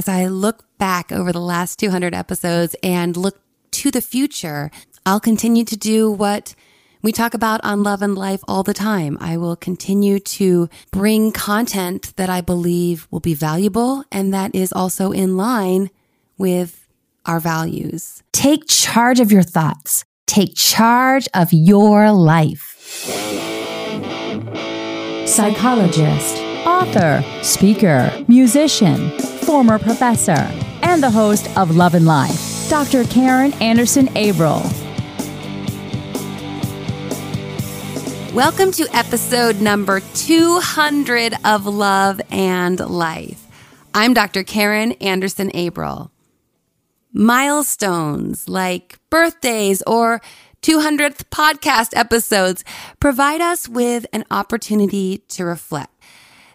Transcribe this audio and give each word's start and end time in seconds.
as 0.00 0.08
I 0.08 0.28
look 0.28 0.64
back 0.78 1.12
over 1.12 1.30
the 1.30 1.42
last 1.42 1.78
200 1.78 2.14
episodes 2.14 2.74
and 2.82 3.14
look 3.14 3.38
to 3.72 3.90
the 3.90 4.00
future, 4.00 4.70
I'll 5.04 5.20
continue 5.20 5.62
to 5.66 5.76
do 5.76 6.10
what 6.10 6.54
we 7.02 7.12
talk 7.12 7.34
about 7.34 7.60
on 7.64 7.82
Love 7.82 8.00
and 8.00 8.16
Life 8.16 8.40
all 8.48 8.62
the 8.62 8.72
time. 8.72 9.18
I 9.20 9.36
will 9.36 9.56
continue 9.56 10.18
to 10.18 10.70
bring 10.90 11.32
content 11.32 12.16
that 12.16 12.30
I 12.30 12.40
believe 12.40 13.08
will 13.10 13.20
be 13.20 13.34
valuable 13.34 14.02
and 14.10 14.32
that 14.32 14.54
is 14.54 14.72
also 14.72 15.12
in 15.12 15.36
line 15.36 15.90
with 16.38 16.88
our 17.26 17.38
values. 17.38 18.22
Take 18.32 18.66
charge 18.68 19.20
of 19.20 19.30
your 19.30 19.42
thoughts. 19.42 20.06
Take 20.26 20.54
charge 20.56 21.28
of 21.34 21.52
your 21.52 22.10
life. 22.10 22.74
Psychologist, 25.26 26.49
author, 26.66 27.24
speaker, 27.42 28.12
musician, 28.28 29.10
former 29.18 29.78
professor, 29.78 30.48
and 30.82 31.02
the 31.02 31.10
host 31.10 31.48
of 31.56 31.76
Love 31.76 31.94
and 31.94 32.06
Life, 32.06 32.68
Dr. 32.68 33.04
Karen 33.04 33.52
Anderson 33.54 34.08
Abril. 34.08 34.62
Welcome 38.34 38.72
to 38.72 38.86
episode 38.94 39.60
number 39.60 40.00
200 40.14 41.34
of 41.44 41.66
Love 41.66 42.20
and 42.30 42.78
Life. 42.78 43.46
I'm 43.94 44.14
Dr. 44.14 44.44
Karen 44.44 44.92
Anderson 44.92 45.50
Abril. 45.50 46.10
Milestones 47.12 48.48
like 48.48 48.98
birthdays 49.10 49.82
or 49.86 50.20
200th 50.62 51.24
podcast 51.30 51.96
episodes 51.96 52.64
provide 53.00 53.40
us 53.40 53.68
with 53.68 54.06
an 54.12 54.24
opportunity 54.30 55.18
to 55.28 55.44
reflect. 55.44 55.90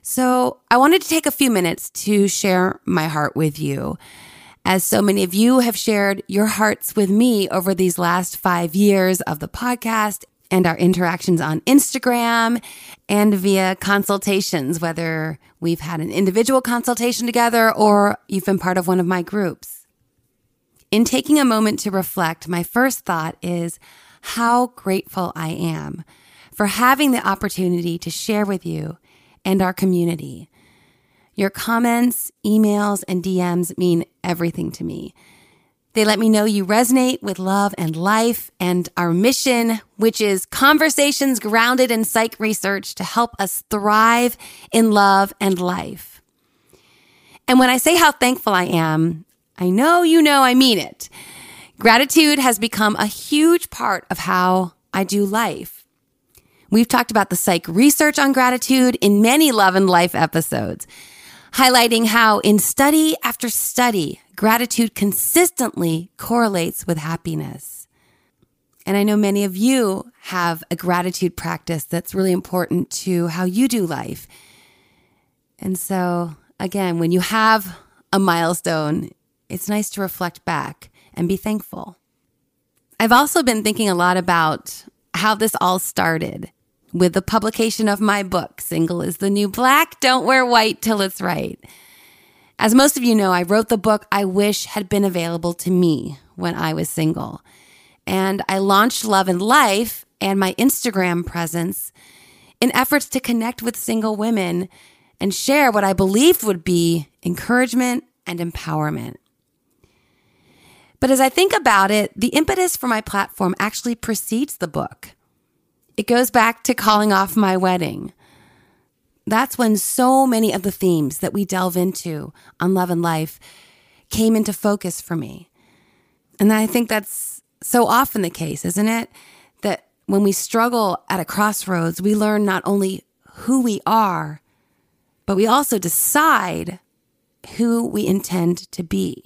So 0.07 0.59
I 0.69 0.77
wanted 0.77 1.01
to 1.01 1.09
take 1.09 1.25
a 1.25 1.31
few 1.31 1.49
minutes 1.49 1.89
to 2.05 2.27
share 2.27 2.79
my 2.85 3.07
heart 3.07 3.35
with 3.35 3.57
you. 3.57 3.97
As 4.63 4.83
so 4.83 5.01
many 5.01 5.23
of 5.23 5.33
you 5.33 5.61
have 5.61 5.75
shared 5.75 6.21
your 6.27 6.45
hearts 6.45 6.95
with 6.95 7.09
me 7.09 7.49
over 7.49 7.73
these 7.73 7.97
last 7.97 8.37
five 8.37 8.75
years 8.75 9.21
of 9.21 9.39
the 9.39 9.47
podcast 9.47 10.23
and 10.51 10.67
our 10.67 10.77
interactions 10.77 11.41
on 11.41 11.61
Instagram 11.61 12.63
and 13.09 13.33
via 13.33 13.77
consultations, 13.77 14.79
whether 14.79 15.39
we've 15.59 15.79
had 15.79 16.01
an 16.01 16.11
individual 16.11 16.61
consultation 16.61 17.25
together 17.25 17.73
or 17.73 18.19
you've 18.27 18.45
been 18.45 18.59
part 18.59 18.77
of 18.77 18.87
one 18.87 18.99
of 18.99 19.07
my 19.07 19.23
groups. 19.23 19.87
In 20.91 21.03
taking 21.03 21.39
a 21.39 21.45
moment 21.45 21.79
to 21.79 21.89
reflect, 21.89 22.47
my 22.47 22.61
first 22.61 23.05
thought 23.05 23.37
is 23.41 23.79
how 24.21 24.67
grateful 24.67 25.31
I 25.35 25.47
am 25.47 26.03
for 26.53 26.67
having 26.67 27.09
the 27.09 27.27
opportunity 27.27 27.97
to 27.97 28.11
share 28.11 28.45
with 28.45 28.67
you 28.67 28.99
and 29.45 29.61
our 29.61 29.73
community. 29.73 30.49
Your 31.35 31.49
comments, 31.49 32.31
emails, 32.45 33.03
and 33.07 33.23
DMs 33.23 33.77
mean 33.77 34.05
everything 34.23 34.71
to 34.71 34.83
me. 34.83 35.13
They 35.93 36.03
let 36.03 36.19
me 36.19 36.29
know 36.29 36.43
you 36.43 36.65
resonate 36.65 37.21
with 37.21 37.39
love 37.39 37.73
and 37.77 37.95
life 37.95 38.51
and 38.59 38.89
our 38.97 39.13
mission, 39.13 39.79
which 39.95 40.19
is 40.19 40.45
conversations 40.45 41.39
grounded 41.39 41.89
in 41.89 42.03
psych 42.03 42.37
research 42.37 42.95
to 42.95 43.03
help 43.03 43.31
us 43.39 43.63
thrive 43.69 44.37
in 44.73 44.91
love 44.91 45.33
and 45.39 45.57
life. 45.57 46.21
And 47.47 47.59
when 47.59 47.69
I 47.69 47.77
say 47.77 47.95
how 47.95 48.11
thankful 48.11 48.53
I 48.53 48.65
am, 48.65 49.23
I 49.57 49.69
know 49.69 50.03
you 50.03 50.21
know 50.21 50.41
I 50.41 50.53
mean 50.53 50.79
it. 50.79 51.09
Gratitude 51.79 52.39
has 52.39 52.59
become 52.59 52.95
a 52.95 53.05
huge 53.05 53.69
part 53.69 54.05
of 54.09 54.19
how 54.19 54.73
I 54.93 55.03
do 55.03 55.25
life. 55.25 55.74
We've 56.69 56.87
talked 56.87 57.11
about 57.11 57.29
the 57.29 57.35
psych 57.35 57.67
research 57.67 58.17
on 58.19 58.33
gratitude 58.33 58.95
in 59.01 59.21
many 59.21 59.51
love 59.51 59.75
and 59.75 59.89
life 59.89 60.15
episodes 60.15 60.87
highlighting 61.55 62.05
how 62.05 62.39
in 62.39 62.59
study 62.59 63.15
after 63.23 63.47
study, 63.47 64.19
gratitude 64.35 64.93
consistently 64.93 66.11
correlates 66.17 66.85
with 66.85 66.97
happiness. 66.97 67.87
And 68.85 68.97
I 68.97 69.03
know 69.03 69.15
many 69.15 69.45
of 69.45 69.55
you 69.55 70.11
have 70.23 70.65
a 70.69 70.75
gratitude 70.75 71.37
practice 71.37 71.85
that's 71.85 72.13
really 72.13 72.33
important 72.33 72.89
to 72.91 73.27
how 73.27 73.45
you 73.45 73.69
do 73.69 73.85
life. 73.85 74.27
And 75.57 75.79
so, 75.79 76.35
again, 76.59 76.99
when 76.99 77.13
you 77.13 77.21
have 77.21 77.77
a 78.11 78.19
milestone, 78.19 79.11
it's 79.47 79.69
nice 79.69 79.89
to 79.91 80.01
reflect 80.01 80.43
back 80.43 80.89
and 81.13 81.29
be 81.29 81.37
thankful. 81.37 81.97
I've 82.99 83.13
also 83.13 83.43
been 83.43 83.63
thinking 83.63 83.87
a 83.87 83.95
lot 83.95 84.17
about 84.17 84.83
how 85.13 85.35
this 85.35 85.55
all 85.61 85.79
started 85.79 86.51
with 86.95 87.11
the 87.11 87.21
publication 87.21 87.89
of 87.89 87.99
my 87.99 88.23
book, 88.23 88.61
Single 88.61 89.01
is 89.01 89.17
the 89.17 89.29
New 89.29 89.49
Black 89.49 89.99
Don't 89.99 90.25
Wear 90.25 90.45
White 90.45 90.81
Till 90.81 91.01
It's 91.01 91.19
Right. 91.19 91.59
As 92.57 92.73
most 92.73 92.95
of 92.95 93.03
you 93.03 93.13
know, 93.13 93.33
I 93.33 93.43
wrote 93.43 93.67
the 93.67 93.77
book 93.77 94.05
I 94.13 94.23
wish 94.23 94.63
had 94.63 94.87
been 94.87 95.03
available 95.03 95.53
to 95.55 95.69
me 95.69 96.19
when 96.35 96.55
I 96.55 96.73
was 96.73 96.89
single. 96.89 97.41
And 98.07 98.41
I 98.47 98.59
launched 98.59 99.03
Love 99.03 99.27
and 99.27 99.41
Life 99.41 100.05
and 100.21 100.39
my 100.39 100.53
Instagram 100.53 101.25
presence 101.25 101.91
in 102.61 102.73
efforts 102.73 103.09
to 103.09 103.19
connect 103.19 103.61
with 103.61 103.75
single 103.75 104.15
women 104.15 104.69
and 105.19 105.33
share 105.33 105.71
what 105.71 105.83
I 105.83 105.91
believed 105.91 106.43
would 106.43 106.63
be 106.63 107.09
encouragement 107.23 108.05
and 108.25 108.39
empowerment. 108.39 109.15
But 111.01 111.11
as 111.11 111.19
I 111.19 111.27
think 111.27 111.51
about 111.53 111.91
it, 111.91 112.17
the 112.17 112.29
impetus 112.29 112.77
for 112.77 112.87
my 112.87 113.01
platform 113.01 113.53
actually 113.59 113.95
precedes 113.95 114.57
the 114.57 114.67
book. 114.69 115.14
It 115.97 116.07
goes 116.07 116.29
back 116.29 116.63
to 116.63 116.73
calling 116.73 117.13
off 117.13 117.35
my 117.35 117.55
wedding. 117.55 118.13
That's 119.25 119.57
when 119.57 119.77
so 119.77 120.27
many 120.27 120.51
of 120.51 120.61
the 120.61 120.71
themes 120.71 121.19
that 121.19 121.33
we 121.33 121.45
delve 121.45 121.77
into 121.77 122.33
on 122.59 122.73
Love 122.73 122.89
and 122.89 123.01
Life 123.01 123.39
came 124.09 124.35
into 124.35 124.53
focus 124.53 125.01
for 125.01 125.15
me. 125.15 125.49
And 126.39 126.51
I 126.51 126.67
think 126.67 126.89
that's 126.89 127.41
so 127.61 127.87
often 127.87 128.21
the 128.21 128.29
case, 128.29 128.65
isn't 128.65 128.87
it? 128.87 129.09
That 129.61 129.87
when 130.05 130.21
we 130.21 130.31
struggle 130.31 131.03
at 131.09 131.19
a 131.19 131.25
crossroads, 131.25 132.01
we 132.01 132.13
learn 132.13 132.45
not 132.45 132.61
only 132.65 133.03
who 133.35 133.61
we 133.61 133.81
are, 133.85 134.41
but 135.25 135.35
we 135.35 135.47
also 135.47 135.79
decide 135.79 136.79
who 137.57 137.85
we 137.85 138.05
intend 138.05 138.71
to 138.71 138.83
be. 138.83 139.23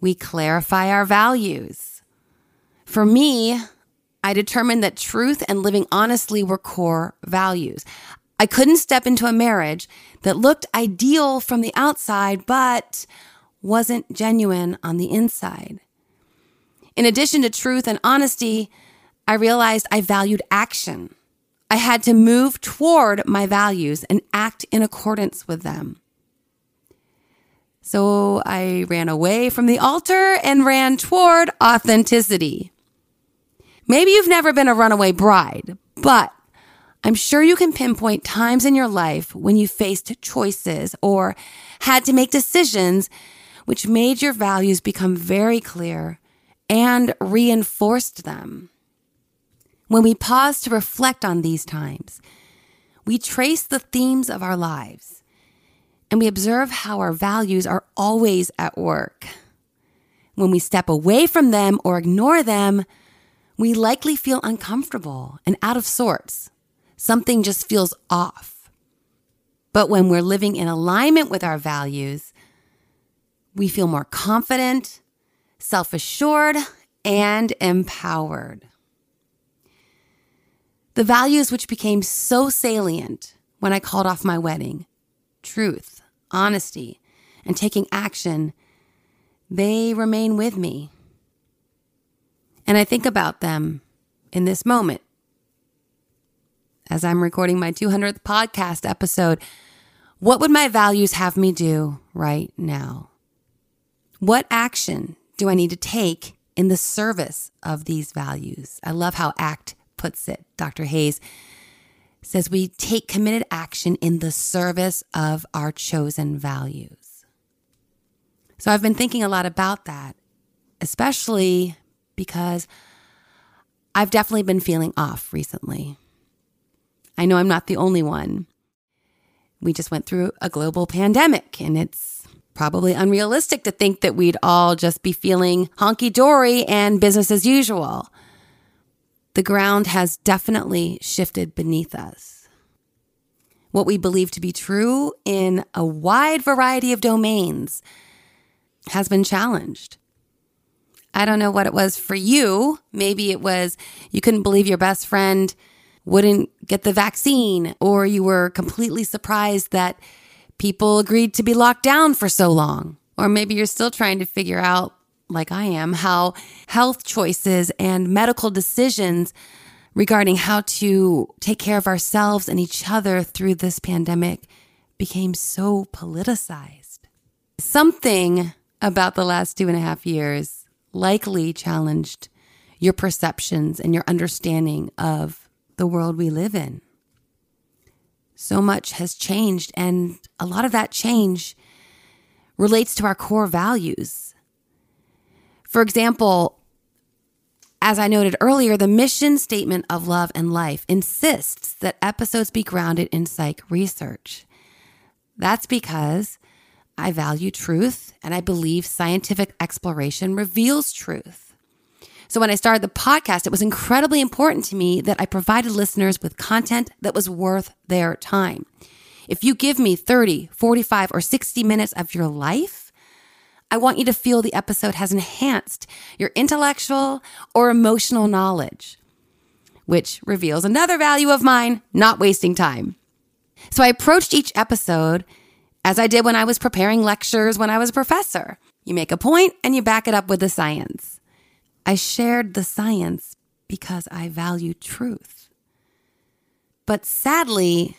We 0.00 0.14
clarify 0.14 0.90
our 0.90 1.06
values. 1.06 2.02
For 2.84 3.06
me, 3.06 3.60
I 4.24 4.32
determined 4.32 4.82
that 4.82 4.96
truth 4.96 5.44
and 5.46 5.62
living 5.62 5.86
honestly 5.92 6.42
were 6.42 6.56
core 6.56 7.14
values. 7.26 7.84
I 8.40 8.46
couldn't 8.46 8.78
step 8.78 9.06
into 9.06 9.26
a 9.26 9.32
marriage 9.32 9.86
that 10.22 10.38
looked 10.38 10.64
ideal 10.74 11.40
from 11.40 11.60
the 11.60 11.74
outside, 11.76 12.46
but 12.46 13.04
wasn't 13.60 14.10
genuine 14.10 14.78
on 14.82 14.96
the 14.96 15.12
inside. 15.12 15.78
In 16.96 17.04
addition 17.04 17.42
to 17.42 17.50
truth 17.50 17.86
and 17.86 18.00
honesty, 18.02 18.70
I 19.28 19.34
realized 19.34 19.86
I 19.90 20.00
valued 20.00 20.40
action. 20.50 21.14
I 21.70 21.76
had 21.76 22.02
to 22.04 22.14
move 22.14 22.62
toward 22.62 23.26
my 23.26 23.46
values 23.46 24.04
and 24.04 24.22
act 24.32 24.64
in 24.72 24.82
accordance 24.82 25.46
with 25.46 25.62
them. 25.62 26.00
So 27.82 28.42
I 28.46 28.86
ran 28.88 29.10
away 29.10 29.50
from 29.50 29.66
the 29.66 29.78
altar 29.78 30.38
and 30.42 30.64
ran 30.64 30.96
toward 30.96 31.50
authenticity. 31.62 32.70
Maybe 33.86 34.12
you've 34.12 34.28
never 34.28 34.52
been 34.52 34.68
a 34.68 34.74
runaway 34.74 35.12
bride, 35.12 35.76
but 35.96 36.32
I'm 37.02 37.14
sure 37.14 37.42
you 37.42 37.56
can 37.56 37.72
pinpoint 37.72 38.24
times 38.24 38.64
in 38.64 38.74
your 38.74 38.88
life 38.88 39.34
when 39.34 39.56
you 39.56 39.68
faced 39.68 40.20
choices 40.22 40.96
or 41.02 41.36
had 41.80 42.04
to 42.06 42.14
make 42.14 42.30
decisions 42.30 43.10
which 43.66 43.86
made 43.86 44.22
your 44.22 44.32
values 44.32 44.80
become 44.80 45.16
very 45.16 45.60
clear 45.60 46.18
and 46.68 47.14
reinforced 47.20 48.24
them. 48.24 48.70
When 49.88 50.02
we 50.02 50.14
pause 50.14 50.62
to 50.62 50.70
reflect 50.70 51.24
on 51.24 51.42
these 51.42 51.66
times, 51.66 52.22
we 53.04 53.18
trace 53.18 53.62
the 53.62 53.78
themes 53.78 54.30
of 54.30 54.42
our 54.42 54.56
lives 54.56 55.22
and 56.10 56.20
we 56.20 56.26
observe 56.26 56.70
how 56.70 57.00
our 57.00 57.12
values 57.12 57.66
are 57.66 57.84
always 57.96 58.50
at 58.58 58.78
work. 58.78 59.26
When 60.36 60.50
we 60.50 60.58
step 60.58 60.88
away 60.88 61.26
from 61.26 61.50
them 61.50 61.78
or 61.84 61.98
ignore 61.98 62.42
them, 62.42 62.84
we 63.56 63.74
likely 63.74 64.16
feel 64.16 64.40
uncomfortable 64.42 65.38
and 65.46 65.56
out 65.62 65.76
of 65.76 65.86
sorts. 65.86 66.50
Something 66.96 67.42
just 67.42 67.68
feels 67.68 67.94
off. 68.10 68.70
But 69.72 69.88
when 69.88 70.08
we're 70.08 70.22
living 70.22 70.56
in 70.56 70.68
alignment 70.68 71.30
with 71.30 71.44
our 71.44 71.58
values, 71.58 72.32
we 73.54 73.68
feel 73.68 73.86
more 73.86 74.04
confident, 74.04 75.00
self 75.58 75.92
assured, 75.92 76.56
and 77.04 77.52
empowered. 77.60 78.68
The 80.94 81.04
values 81.04 81.50
which 81.50 81.68
became 81.68 82.02
so 82.02 82.50
salient 82.50 83.34
when 83.58 83.72
I 83.72 83.80
called 83.80 84.06
off 84.06 84.24
my 84.24 84.38
wedding 84.38 84.86
truth, 85.42 86.00
honesty, 86.30 87.00
and 87.44 87.56
taking 87.56 87.86
action 87.92 88.52
they 89.50 89.92
remain 89.92 90.36
with 90.36 90.56
me. 90.56 90.90
And 92.66 92.78
I 92.78 92.84
think 92.84 93.04
about 93.06 93.40
them 93.40 93.82
in 94.32 94.44
this 94.44 94.64
moment 94.64 95.00
as 96.90 97.04
I'm 97.04 97.22
recording 97.22 97.58
my 97.58 97.72
200th 97.72 98.20
podcast 98.22 98.88
episode, 98.88 99.40
What 100.18 100.40
would 100.40 100.50
my 100.50 100.68
values 100.68 101.12
have 101.14 101.36
me 101.36 101.52
do 101.52 102.00
right 102.14 102.52
now? 102.56 103.10
What 104.20 104.46
action 104.50 105.16
do 105.36 105.48
I 105.50 105.54
need 105.54 105.70
to 105.70 105.76
take 105.76 106.34
in 106.56 106.68
the 106.68 106.76
service 106.76 107.50
of 107.62 107.84
these 107.84 108.12
values? 108.12 108.80
I 108.82 108.92
love 108.92 109.14
how 109.14 109.34
ACT 109.38 109.74
puts 109.96 110.28
it. 110.28 110.44
Dr. 110.56 110.84
Hayes 110.84 111.20
says 112.22 112.48
we 112.48 112.68
take 112.68 113.06
committed 113.06 113.44
action 113.50 113.96
in 113.96 114.20
the 114.20 114.30
service 114.30 115.02
of 115.12 115.44
our 115.52 115.72
chosen 115.72 116.38
values. 116.38 117.24
So 118.56 118.70
I've 118.70 118.82
been 118.82 118.94
thinking 118.94 119.22
a 119.22 119.28
lot 119.28 119.44
about 119.44 119.84
that, 119.84 120.16
especially 120.80 121.76
because 122.16 122.66
I've 123.94 124.10
definitely 124.10 124.42
been 124.42 124.60
feeling 124.60 124.92
off 124.96 125.32
recently. 125.32 125.96
I 127.16 127.26
know 127.26 127.36
I'm 127.36 127.48
not 127.48 127.66
the 127.66 127.76
only 127.76 128.02
one. 128.02 128.46
We 129.60 129.72
just 129.72 129.90
went 129.90 130.04
through 130.04 130.32
a 130.42 130.50
global 130.50 130.86
pandemic, 130.86 131.60
and 131.60 131.78
it's 131.78 132.26
probably 132.54 132.92
unrealistic 132.92 133.64
to 133.64 133.70
think 133.70 134.00
that 134.00 134.16
we'd 134.16 134.36
all 134.42 134.76
just 134.76 135.02
be 135.02 135.12
feeling 135.12 135.68
honky 135.78 136.12
dory 136.12 136.64
and 136.64 137.00
business 137.00 137.30
as 137.30 137.46
usual. 137.46 138.08
The 139.34 139.42
ground 139.42 139.88
has 139.88 140.16
definitely 140.18 140.98
shifted 141.00 141.54
beneath 141.54 141.94
us. 141.94 142.48
What 143.72 143.86
we 143.86 143.98
believe 143.98 144.30
to 144.32 144.40
be 144.40 144.52
true 144.52 145.12
in 145.24 145.64
a 145.74 145.84
wide 145.84 146.42
variety 146.42 146.92
of 146.92 147.00
domains 147.00 147.82
has 148.90 149.08
been 149.08 149.24
challenged. 149.24 149.96
I 151.14 151.24
don't 151.24 151.38
know 151.38 151.50
what 151.50 151.66
it 151.66 151.72
was 151.72 151.96
for 151.96 152.16
you. 152.16 152.80
Maybe 152.92 153.30
it 153.30 153.40
was 153.40 153.76
you 154.10 154.20
couldn't 154.20 154.42
believe 154.42 154.66
your 154.66 154.78
best 154.78 155.06
friend 155.06 155.54
wouldn't 156.04 156.50
get 156.66 156.82
the 156.82 156.92
vaccine, 156.92 157.74
or 157.80 158.04
you 158.04 158.22
were 158.22 158.50
completely 158.50 159.04
surprised 159.04 159.70
that 159.70 159.98
people 160.58 160.98
agreed 160.98 161.32
to 161.34 161.42
be 161.42 161.54
locked 161.54 161.82
down 161.82 162.14
for 162.14 162.28
so 162.28 162.50
long. 162.50 162.98
Or 163.16 163.28
maybe 163.28 163.54
you're 163.54 163.66
still 163.66 163.90
trying 163.90 164.18
to 164.18 164.26
figure 164.26 164.58
out, 164.58 164.94
like 165.30 165.50
I 165.50 165.64
am, 165.64 165.92
how 165.94 166.34
health 166.66 167.04
choices 167.04 167.70
and 167.78 168.08
medical 168.08 168.50
decisions 168.50 169.32
regarding 169.94 170.36
how 170.36 170.62
to 170.66 171.28
take 171.40 171.58
care 171.58 171.78
of 171.78 171.86
ourselves 171.86 172.48
and 172.48 172.58
each 172.58 172.90
other 172.90 173.22
through 173.22 173.54
this 173.54 173.78
pandemic 173.78 174.46
became 174.98 175.32
so 175.32 175.86
politicized. 175.86 176.98
Something 177.58 178.52
about 178.82 179.14
the 179.14 179.24
last 179.24 179.56
two 179.56 179.68
and 179.68 179.76
a 179.76 179.80
half 179.80 180.04
years 180.04 180.63
likely 180.94 181.52
challenged 181.52 182.28
your 182.78 182.92
perceptions 182.92 183.80
and 183.80 183.94
your 183.94 184.04
understanding 184.06 184.90
of 184.96 185.48
the 185.76 185.86
world 185.86 186.16
we 186.16 186.30
live 186.30 186.54
in. 186.54 186.80
So 188.34 188.60
much 188.60 188.92
has 188.92 189.14
changed, 189.14 189.72
and 189.74 190.18
a 190.38 190.46
lot 190.46 190.64
of 190.64 190.72
that 190.72 190.90
change 190.90 191.56
relates 192.56 192.94
to 192.96 193.04
our 193.06 193.14
core 193.14 193.46
values. 193.46 194.34
For 195.62 195.82
example, 195.82 196.58
as 197.80 197.98
I 197.98 198.08
noted 198.08 198.36
earlier, 198.40 198.76
the 198.76 198.88
mission 198.88 199.38
statement 199.38 199.84
of 199.90 200.08
Love 200.08 200.32
and 200.34 200.52
Life 200.52 200.84
insists 200.88 201.74
that 201.74 201.96
episodes 202.00 202.50
be 202.50 202.62
grounded 202.62 203.08
in 203.12 203.26
psych 203.26 203.60
research. 203.70 204.46
That's 205.36 205.66
because 205.66 206.38
I 206.96 207.10
value 207.12 207.50
truth 207.50 208.12
and 208.22 208.34
I 208.34 208.40
believe 208.40 208.86
scientific 208.86 209.54
exploration 209.60 210.34
reveals 210.34 210.92
truth. 210.92 211.54
So 212.28 212.40
when 212.40 212.50
I 212.50 212.54
started 212.54 212.82
the 212.82 212.88
podcast, 212.88 213.46
it 213.46 213.50
was 213.50 213.62
incredibly 213.62 214.20
important 214.20 214.64
to 214.66 214.76
me 214.76 215.00
that 215.02 215.20
I 215.20 215.26
provided 215.26 215.72
listeners 215.72 216.20
with 216.22 216.36
content 216.36 216.90
that 217.00 217.14
was 217.14 217.28
worth 217.28 217.74
their 217.86 218.16
time. 218.16 218.66
If 219.28 219.44
you 219.44 219.54
give 219.54 219.78
me 219.78 219.96
30, 219.96 220.48
45, 220.52 221.10
or 221.12 221.20
60 221.20 221.62
minutes 221.64 221.92
of 221.92 222.14
your 222.14 222.26
life, 222.26 222.92
I 223.70 223.76
want 223.76 223.98
you 223.98 224.04
to 224.04 224.12
feel 224.12 224.42
the 224.42 224.54
episode 224.54 224.94
has 224.96 225.12
enhanced 225.12 225.86
your 226.18 226.30
intellectual 226.34 227.22
or 227.54 227.70
emotional 227.70 228.28
knowledge, 228.28 228.98
which 229.86 230.20
reveals 230.24 230.64
another 230.64 230.98
value 230.98 231.30
of 231.30 231.42
mine 231.42 231.82
not 231.92 232.18
wasting 232.18 232.54
time. 232.54 232.96
So 233.70 233.82
I 233.82 233.88
approached 233.88 234.34
each 234.34 234.52
episode 234.54 235.24
as 235.84 235.98
I 235.98 236.06
did 236.06 236.24
when 236.24 236.36
I 236.36 236.44
was 236.44 236.58
preparing 236.58 237.02
lectures 237.02 237.58
when 237.58 237.70
I 237.70 237.78
was 237.78 237.90
a 237.90 237.94
professor. 237.94 238.58
You 238.84 238.94
make 238.94 239.12
a 239.12 239.16
point 239.16 239.54
and 239.62 239.74
you 239.74 239.82
back 239.82 240.08
it 240.08 240.14
up 240.14 240.28
with 240.28 240.40
the 240.40 240.48
science. 240.48 241.20
I 241.86 241.94
shared 241.94 242.54
the 242.54 242.64
science 242.64 243.36
because 243.68 244.08
I 244.10 244.28
value 244.28 244.74
truth. 244.74 245.50
But 246.86 247.04
sadly, 247.04 247.96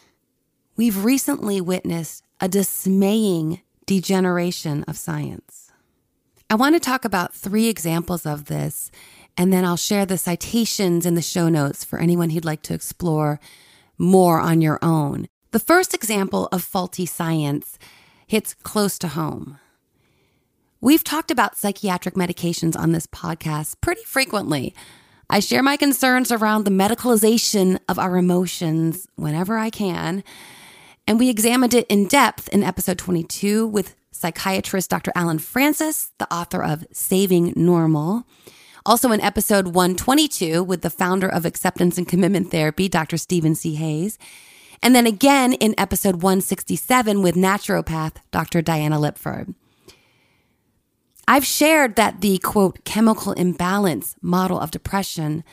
we've 0.75 1.03
recently 1.03 1.61
witnessed 1.61 2.23
a 2.39 2.47
dismaying 2.47 3.61
degeneration 3.85 4.83
of 4.83 4.97
science. 4.97 5.71
I 6.49 6.55
want 6.55 6.75
to 6.75 6.79
talk 6.79 7.05
about 7.05 7.33
three 7.33 7.67
examples 7.67 8.25
of 8.25 8.45
this, 8.45 8.91
and 9.37 9.51
then 9.51 9.65
I'll 9.65 9.77
share 9.77 10.05
the 10.05 10.17
citations 10.17 11.05
in 11.05 11.15
the 11.15 11.21
show 11.21 11.49
notes 11.49 11.83
for 11.83 11.99
anyone 11.99 12.29
who'd 12.29 12.45
like 12.45 12.61
to 12.63 12.73
explore 12.73 13.39
more 13.97 14.39
on 14.39 14.61
your 14.61 14.77
own. 14.81 15.27
The 15.55 15.59
first 15.59 15.93
example 15.93 16.49
of 16.51 16.65
faulty 16.65 17.05
science 17.05 17.79
hits 18.27 18.53
close 18.53 18.99
to 18.99 19.07
home. 19.07 19.57
We've 20.81 21.01
talked 21.01 21.31
about 21.31 21.55
psychiatric 21.55 22.15
medications 22.15 22.77
on 22.77 22.91
this 22.91 23.07
podcast 23.07 23.75
pretty 23.79 24.03
frequently. 24.03 24.75
I 25.29 25.39
share 25.39 25.63
my 25.63 25.77
concerns 25.77 26.29
around 26.29 26.65
the 26.65 26.71
medicalization 26.71 27.79
of 27.87 27.97
our 27.97 28.17
emotions 28.17 29.07
whenever 29.15 29.57
I 29.57 29.69
can. 29.69 30.25
And 31.07 31.19
we 31.19 31.29
examined 31.29 31.73
it 31.73 31.87
in 31.87 32.09
depth 32.09 32.49
in 32.49 32.61
episode 32.61 32.97
22 32.97 33.65
with 33.65 33.95
psychiatrist 34.11 34.89
Dr. 34.89 35.13
Alan 35.15 35.39
Frances, 35.39 36.11
the 36.17 36.29
author 36.33 36.61
of 36.61 36.85
Saving 36.91 37.53
Normal. 37.55 38.27
Also 38.85 39.09
in 39.13 39.21
episode 39.21 39.67
122 39.67 40.61
with 40.65 40.81
the 40.81 40.89
founder 40.89 41.29
of 41.29 41.45
acceptance 41.45 41.97
and 41.97 42.09
commitment 42.09 42.51
therapy, 42.51 42.89
Dr. 42.89 43.15
Stephen 43.15 43.55
C. 43.55 43.75
Hayes. 43.75 44.19
And 44.81 44.95
then 44.95 45.07
again 45.07 45.53
in 45.53 45.75
episode 45.77 46.21
167 46.21 47.21
with 47.21 47.35
naturopath 47.35 48.17
Dr. 48.31 48.61
Diana 48.61 48.99
Lipford. 48.99 49.53
I've 51.27 51.45
shared 51.45 51.95
that 51.95 52.21
the 52.21 52.37
quote, 52.37 52.83
chemical 52.85 53.33
imbalance 53.33 54.15
model 54.21 54.59
of 54.59 54.71
depression 54.71 55.43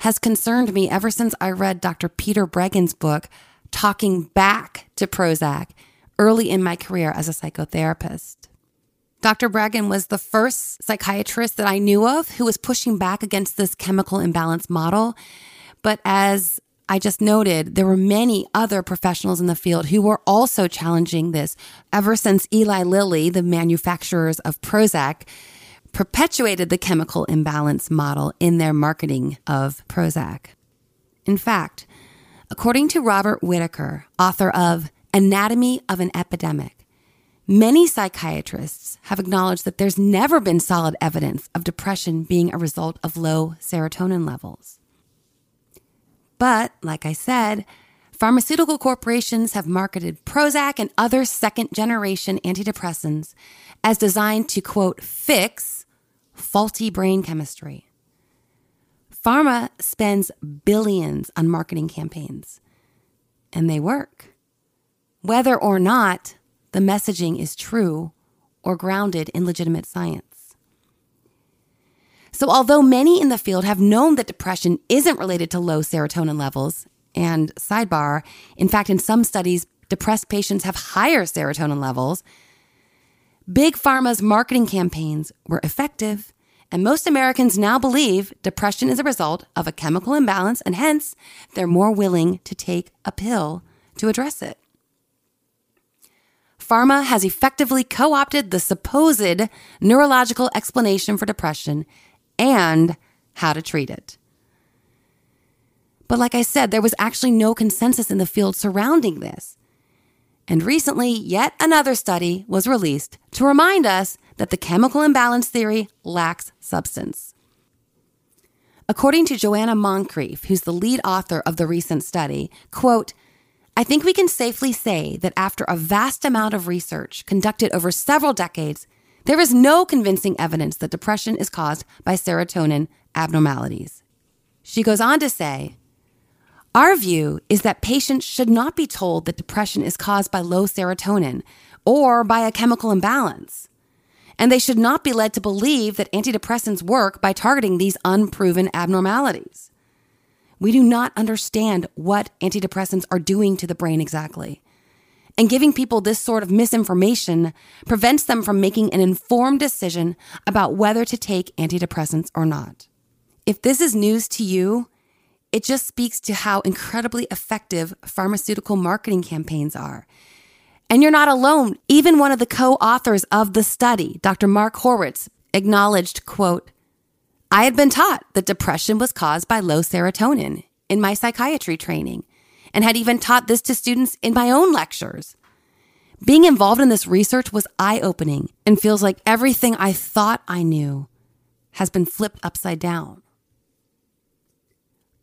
has 0.00 0.18
concerned 0.18 0.72
me 0.72 0.88
ever 0.88 1.10
since 1.10 1.34
I 1.40 1.50
read 1.50 1.80
Dr. 1.80 2.08
Peter 2.08 2.46
Breggin's 2.46 2.94
book, 2.94 3.28
Talking 3.70 4.24
Back 4.34 4.90
to 4.96 5.06
Prozac, 5.06 5.70
early 6.18 6.50
in 6.50 6.62
my 6.62 6.76
career 6.76 7.10
as 7.10 7.28
a 7.28 7.32
psychotherapist. 7.32 8.48
Dr. 9.22 9.48
Breggin 9.48 9.88
was 9.88 10.06
the 10.06 10.18
first 10.18 10.84
psychiatrist 10.84 11.56
that 11.56 11.66
I 11.66 11.78
knew 11.78 12.06
of 12.06 12.28
who 12.36 12.44
was 12.44 12.56
pushing 12.56 12.98
back 12.98 13.22
against 13.22 13.56
this 13.56 13.74
chemical 13.74 14.20
imbalance 14.20 14.70
model. 14.70 15.16
But 15.82 16.00
as 16.04 16.60
I 16.88 17.00
just 17.00 17.20
noted 17.20 17.74
there 17.74 17.86
were 17.86 17.96
many 17.96 18.46
other 18.54 18.80
professionals 18.80 19.40
in 19.40 19.46
the 19.46 19.56
field 19.56 19.86
who 19.86 20.00
were 20.00 20.20
also 20.24 20.68
challenging 20.68 21.32
this 21.32 21.56
ever 21.92 22.14
since 22.14 22.46
Eli 22.52 22.84
Lilly, 22.84 23.28
the 23.28 23.42
manufacturers 23.42 24.38
of 24.40 24.60
Prozac, 24.60 25.22
perpetuated 25.92 26.68
the 26.68 26.78
chemical 26.78 27.24
imbalance 27.24 27.90
model 27.90 28.32
in 28.38 28.58
their 28.58 28.72
marketing 28.72 29.36
of 29.48 29.82
Prozac. 29.88 30.50
In 31.24 31.36
fact, 31.36 31.88
according 32.50 32.86
to 32.88 33.00
Robert 33.00 33.42
Whitaker, 33.42 34.06
author 34.16 34.50
of 34.50 34.92
Anatomy 35.12 35.80
of 35.88 35.98
an 35.98 36.12
Epidemic, 36.14 36.86
many 37.48 37.88
psychiatrists 37.88 38.98
have 39.02 39.18
acknowledged 39.18 39.64
that 39.64 39.78
there's 39.78 39.98
never 39.98 40.38
been 40.38 40.60
solid 40.60 40.94
evidence 41.00 41.48
of 41.52 41.64
depression 41.64 42.22
being 42.22 42.54
a 42.54 42.58
result 42.58 43.00
of 43.02 43.16
low 43.16 43.54
serotonin 43.58 44.24
levels. 44.24 44.78
But, 46.38 46.72
like 46.82 47.06
I 47.06 47.12
said, 47.12 47.64
pharmaceutical 48.12 48.78
corporations 48.78 49.52
have 49.54 49.66
marketed 49.66 50.24
Prozac 50.24 50.74
and 50.78 50.90
other 50.98 51.24
second 51.24 51.70
generation 51.72 52.38
antidepressants 52.44 53.34
as 53.82 53.98
designed 53.98 54.48
to, 54.50 54.60
quote, 54.60 55.02
fix 55.02 55.86
faulty 56.32 56.90
brain 56.90 57.22
chemistry. 57.22 57.86
Pharma 59.24 59.70
spends 59.80 60.30
billions 60.64 61.30
on 61.36 61.48
marketing 61.48 61.88
campaigns, 61.88 62.60
and 63.52 63.68
they 63.68 63.80
work. 63.80 64.34
Whether 65.22 65.56
or 65.56 65.78
not 65.80 66.36
the 66.72 66.78
messaging 66.78 67.40
is 67.40 67.56
true 67.56 68.12
or 68.62 68.76
grounded 68.76 69.28
in 69.30 69.44
legitimate 69.44 69.86
science. 69.86 70.25
So, 72.36 72.50
although 72.50 72.82
many 72.82 73.18
in 73.18 73.30
the 73.30 73.38
field 73.38 73.64
have 73.64 73.80
known 73.80 74.16
that 74.16 74.26
depression 74.26 74.78
isn't 74.90 75.18
related 75.18 75.50
to 75.52 75.58
low 75.58 75.80
serotonin 75.80 76.38
levels, 76.38 76.86
and 77.14 77.50
sidebar, 77.54 78.22
in 78.58 78.68
fact, 78.68 78.90
in 78.90 78.98
some 78.98 79.24
studies, 79.24 79.66
depressed 79.88 80.28
patients 80.28 80.64
have 80.64 80.76
higher 80.76 81.22
serotonin 81.22 81.80
levels, 81.80 82.22
Big 83.50 83.74
Pharma's 83.74 84.20
marketing 84.20 84.66
campaigns 84.66 85.32
were 85.48 85.62
effective, 85.64 86.34
and 86.70 86.84
most 86.84 87.06
Americans 87.06 87.56
now 87.56 87.78
believe 87.78 88.34
depression 88.42 88.90
is 88.90 88.98
a 88.98 89.04
result 89.04 89.46
of 89.56 89.66
a 89.66 89.72
chemical 89.72 90.12
imbalance, 90.12 90.60
and 90.60 90.76
hence 90.76 91.16
they're 91.54 91.66
more 91.66 91.90
willing 91.90 92.40
to 92.44 92.54
take 92.54 92.90
a 93.06 93.12
pill 93.12 93.62
to 93.96 94.10
address 94.10 94.42
it. 94.42 94.58
pharma 96.60 97.02
has 97.02 97.24
effectively 97.24 97.82
co 97.82 98.12
opted 98.12 98.50
the 98.50 98.60
supposed 98.60 99.48
neurological 99.80 100.50
explanation 100.54 101.16
for 101.16 101.24
depression 101.24 101.86
and 102.38 102.96
how 103.34 103.52
to 103.52 103.62
treat 103.62 103.90
it. 103.90 104.18
But 106.08 106.18
like 106.18 106.34
I 106.34 106.42
said, 106.42 106.70
there 106.70 106.82
was 106.82 106.94
actually 106.98 107.32
no 107.32 107.54
consensus 107.54 108.10
in 108.10 108.18
the 108.18 108.26
field 108.26 108.56
surrounding 108.56 109.20
this. 109.20 109.56
And 110.48 110.62
recently, 110.62 111.10
yet 111.10 111.54
another 111.60 111.94
study 111.94 112.44
was 112.46 112.68
released 112.68 113.18
to 113.32 113.44
remind 113.44 113.84
us 113.84 114.16
that 114.36 114.50
the 114.50 114.56
chemical 114.56 115.02
imbalance 115.02 115.48
theory 115.48 115.88
lacks 116.04 116.52
substance. 116.60 117.34
According 118.88 119.26
to 119.26 119.36
Joanna 119.36 119.74
Moncrieff, 119.74 120.44
who's 120.44 120.60
the 120.60 120.72
lead 120.72 121.00
author 121.04 121.42
of 121.44 121.56
the 121.56 121.66
recent 121.66 122.04
study, 122.04 122.52
quote, 122.70 123.12
I 123.76 123.82
think 123.82 124.04
we 124.04 124.12
can 124.12 124.28
safely 124.28 124.72
say 124.72 125.16
that 125.18 125.32
after 125.36 125.64
a 125.64 125.76
vast 125.76 126.24
amount 126.24 126.54
of 126.54 126.68
research 126.68 127.26
conducted 127.26 127.72
over 127.72 127.90
several 127.90 128.32
decades, 128.32 128.86
there 129.26 129.40
is 129.40 129.52
no 129.52 129.84
convincing 129.84 130.36
evidence 130.38 130.76
that 130.76 130.90
depression 130.90 131.36
is 131.36 131.50
caused 131.50 131.84
by 132.04 132.14
serotonin 132.14 132.88
abnormalities. 133.14 134.02
She 134.62 134.82
goes 134.82 135.00
on 135.00 135.18
to 135.20 135.28
say, 135.28 135.76
our 136.76 136.94
view 136.94 137.40
is 137.48 137.62
that 137.62 137.80
patients 137.80 138.24
should 138.24 138.50
not 138.50 138.76
be 138.76 138.86
told 138.86 139.24
that 139.24 139.36
depression 139.36 139.82
is 139.82 139.96
caused 139.96 140.30
by 140.30 140.40
low 140.40 140.64
serotonin 140.66 141.42
or 141.84 142.22
by 142.22 142.40
a 142.40 142.52
chemical 142.52 142.90
imbalance. 142.90 143.68
And 144.38 144.52
they 144.52 144.58
should 144.58 144.78
not 144.78 145.02
be 145.02 145.12
led 145.12 145.32
to 145.34 145.40
believe 145.40 145.96
that 145.96 146.12
antidepressants 146.12 146.82
work 146.82 147.22
by 147.22 147.32
targeting 147.32 147.78
these 147.78 147.96
unproven 148.04 148.68
abnormalities. 148.74 149.70
We 150.60 150.70
do 150.70 150.82
not 150.82 151.12
understand 151.16 151.86
what 151.94 152.30
antidepressants 152.40 153.06
are 153.10 153.18
doing 153.18 153.56
to 153.56 153.66
the 153.66 153.74
brain 153.74 154.00
exactly. 154.00 154.62
And 155.38 155.50
giving 155.50 155.72
people 155.72 156.00
this 156.00 156.18
sort 156.18 156.42
of 156.42 156.50
misinformation 156.50 157.52
prevents 157.84 158.24
them 158.24 158.42
from 158.42 158.60
making 158.60 158.92
an 158.92 159.00
informed 159.00 159.60
decision 159.60 160.16
about 160.46 160.74
whether 160.74 161.04
to 161.04 161.16
take 161.16 161.54
antidepressants 161.56 162.30
or 162.34 162.46
not. 162.46 162.88
If 163.44 163.60
this 163.60 163.80
is 163.80 163.94
news 163.94 164.28
to 164.28 164.42
you, 164.42 164.88
it 165.52 165.62
just 165.62 165.86
speaks 165.86 166.20
to 166.20 166.34
how 166.34 166.60
incredibly 166.60 167.26
effective 167.30 167.94
pharmaceutical 168.04 168.76
marketing 168.76 169.22
campaigns 169.22 169.76
are. 169.76 170.06
And 170.88 171.02
you're 171.02 171.12
not 171.12 171.28
alone. 171.28 171.76
Even 171.88 172.18
one 172.18 172.32
of 172.32 172.38
the 172.38 172.46
co-authors 172.46 173.24
of 173.24 173.52
the 173.52 173.62
study, 173.62 174.18
Dr. 174.22 174.48
Mark 174.48 174.76
Horowitz, 174.76 175.28
acknowledged, 175.52 176.26
quote, 176.26 176.70
I 177.50 177.64
had 177.64 177.76
been 177.76 177.90
taught 177.90 178.24
that 178.34 178.46
depression 178.46 178.98
was 178.98 179.12
caused 179.12 179.48
by 179.48 179.60
low 179.60 179.80
serotonin 179.80 180.64
in 180.88 181.00
my 181.00 181.14
psychiatry 181.14 181.76
training 181.76 182.24
and 182.76 182.84
had 182.84 182.94
even 182.94 183.18
taught 183.18 183.48
this 183.48 183.62
to 183.62 183.74
students 183.74 184.18
in 184.20 184.34
my 184.34 184.50
own 184.50 184.70
lectures. 184.70 185.34
Being 186.22 186.44
involved 186.44 186.78
in 186.78 186.90
this 186.90 187.06
research 187.06 187.50
was 187.50 187.66
eye 187.78 188.00
opening 188.00 188.50
and 188.66 188.78
feels 188.78 189.02
like 189.02 189.18
everything 189.24 189.74
I 189.76 189.94
thought 189.94 190.42
I 190.46 190.62
knew 190.62 191.08
has 191.72 191.88
been 191.88 192.04
flipped 192.04 192.38
upside 192.42 192.78
down. 192.78 193.22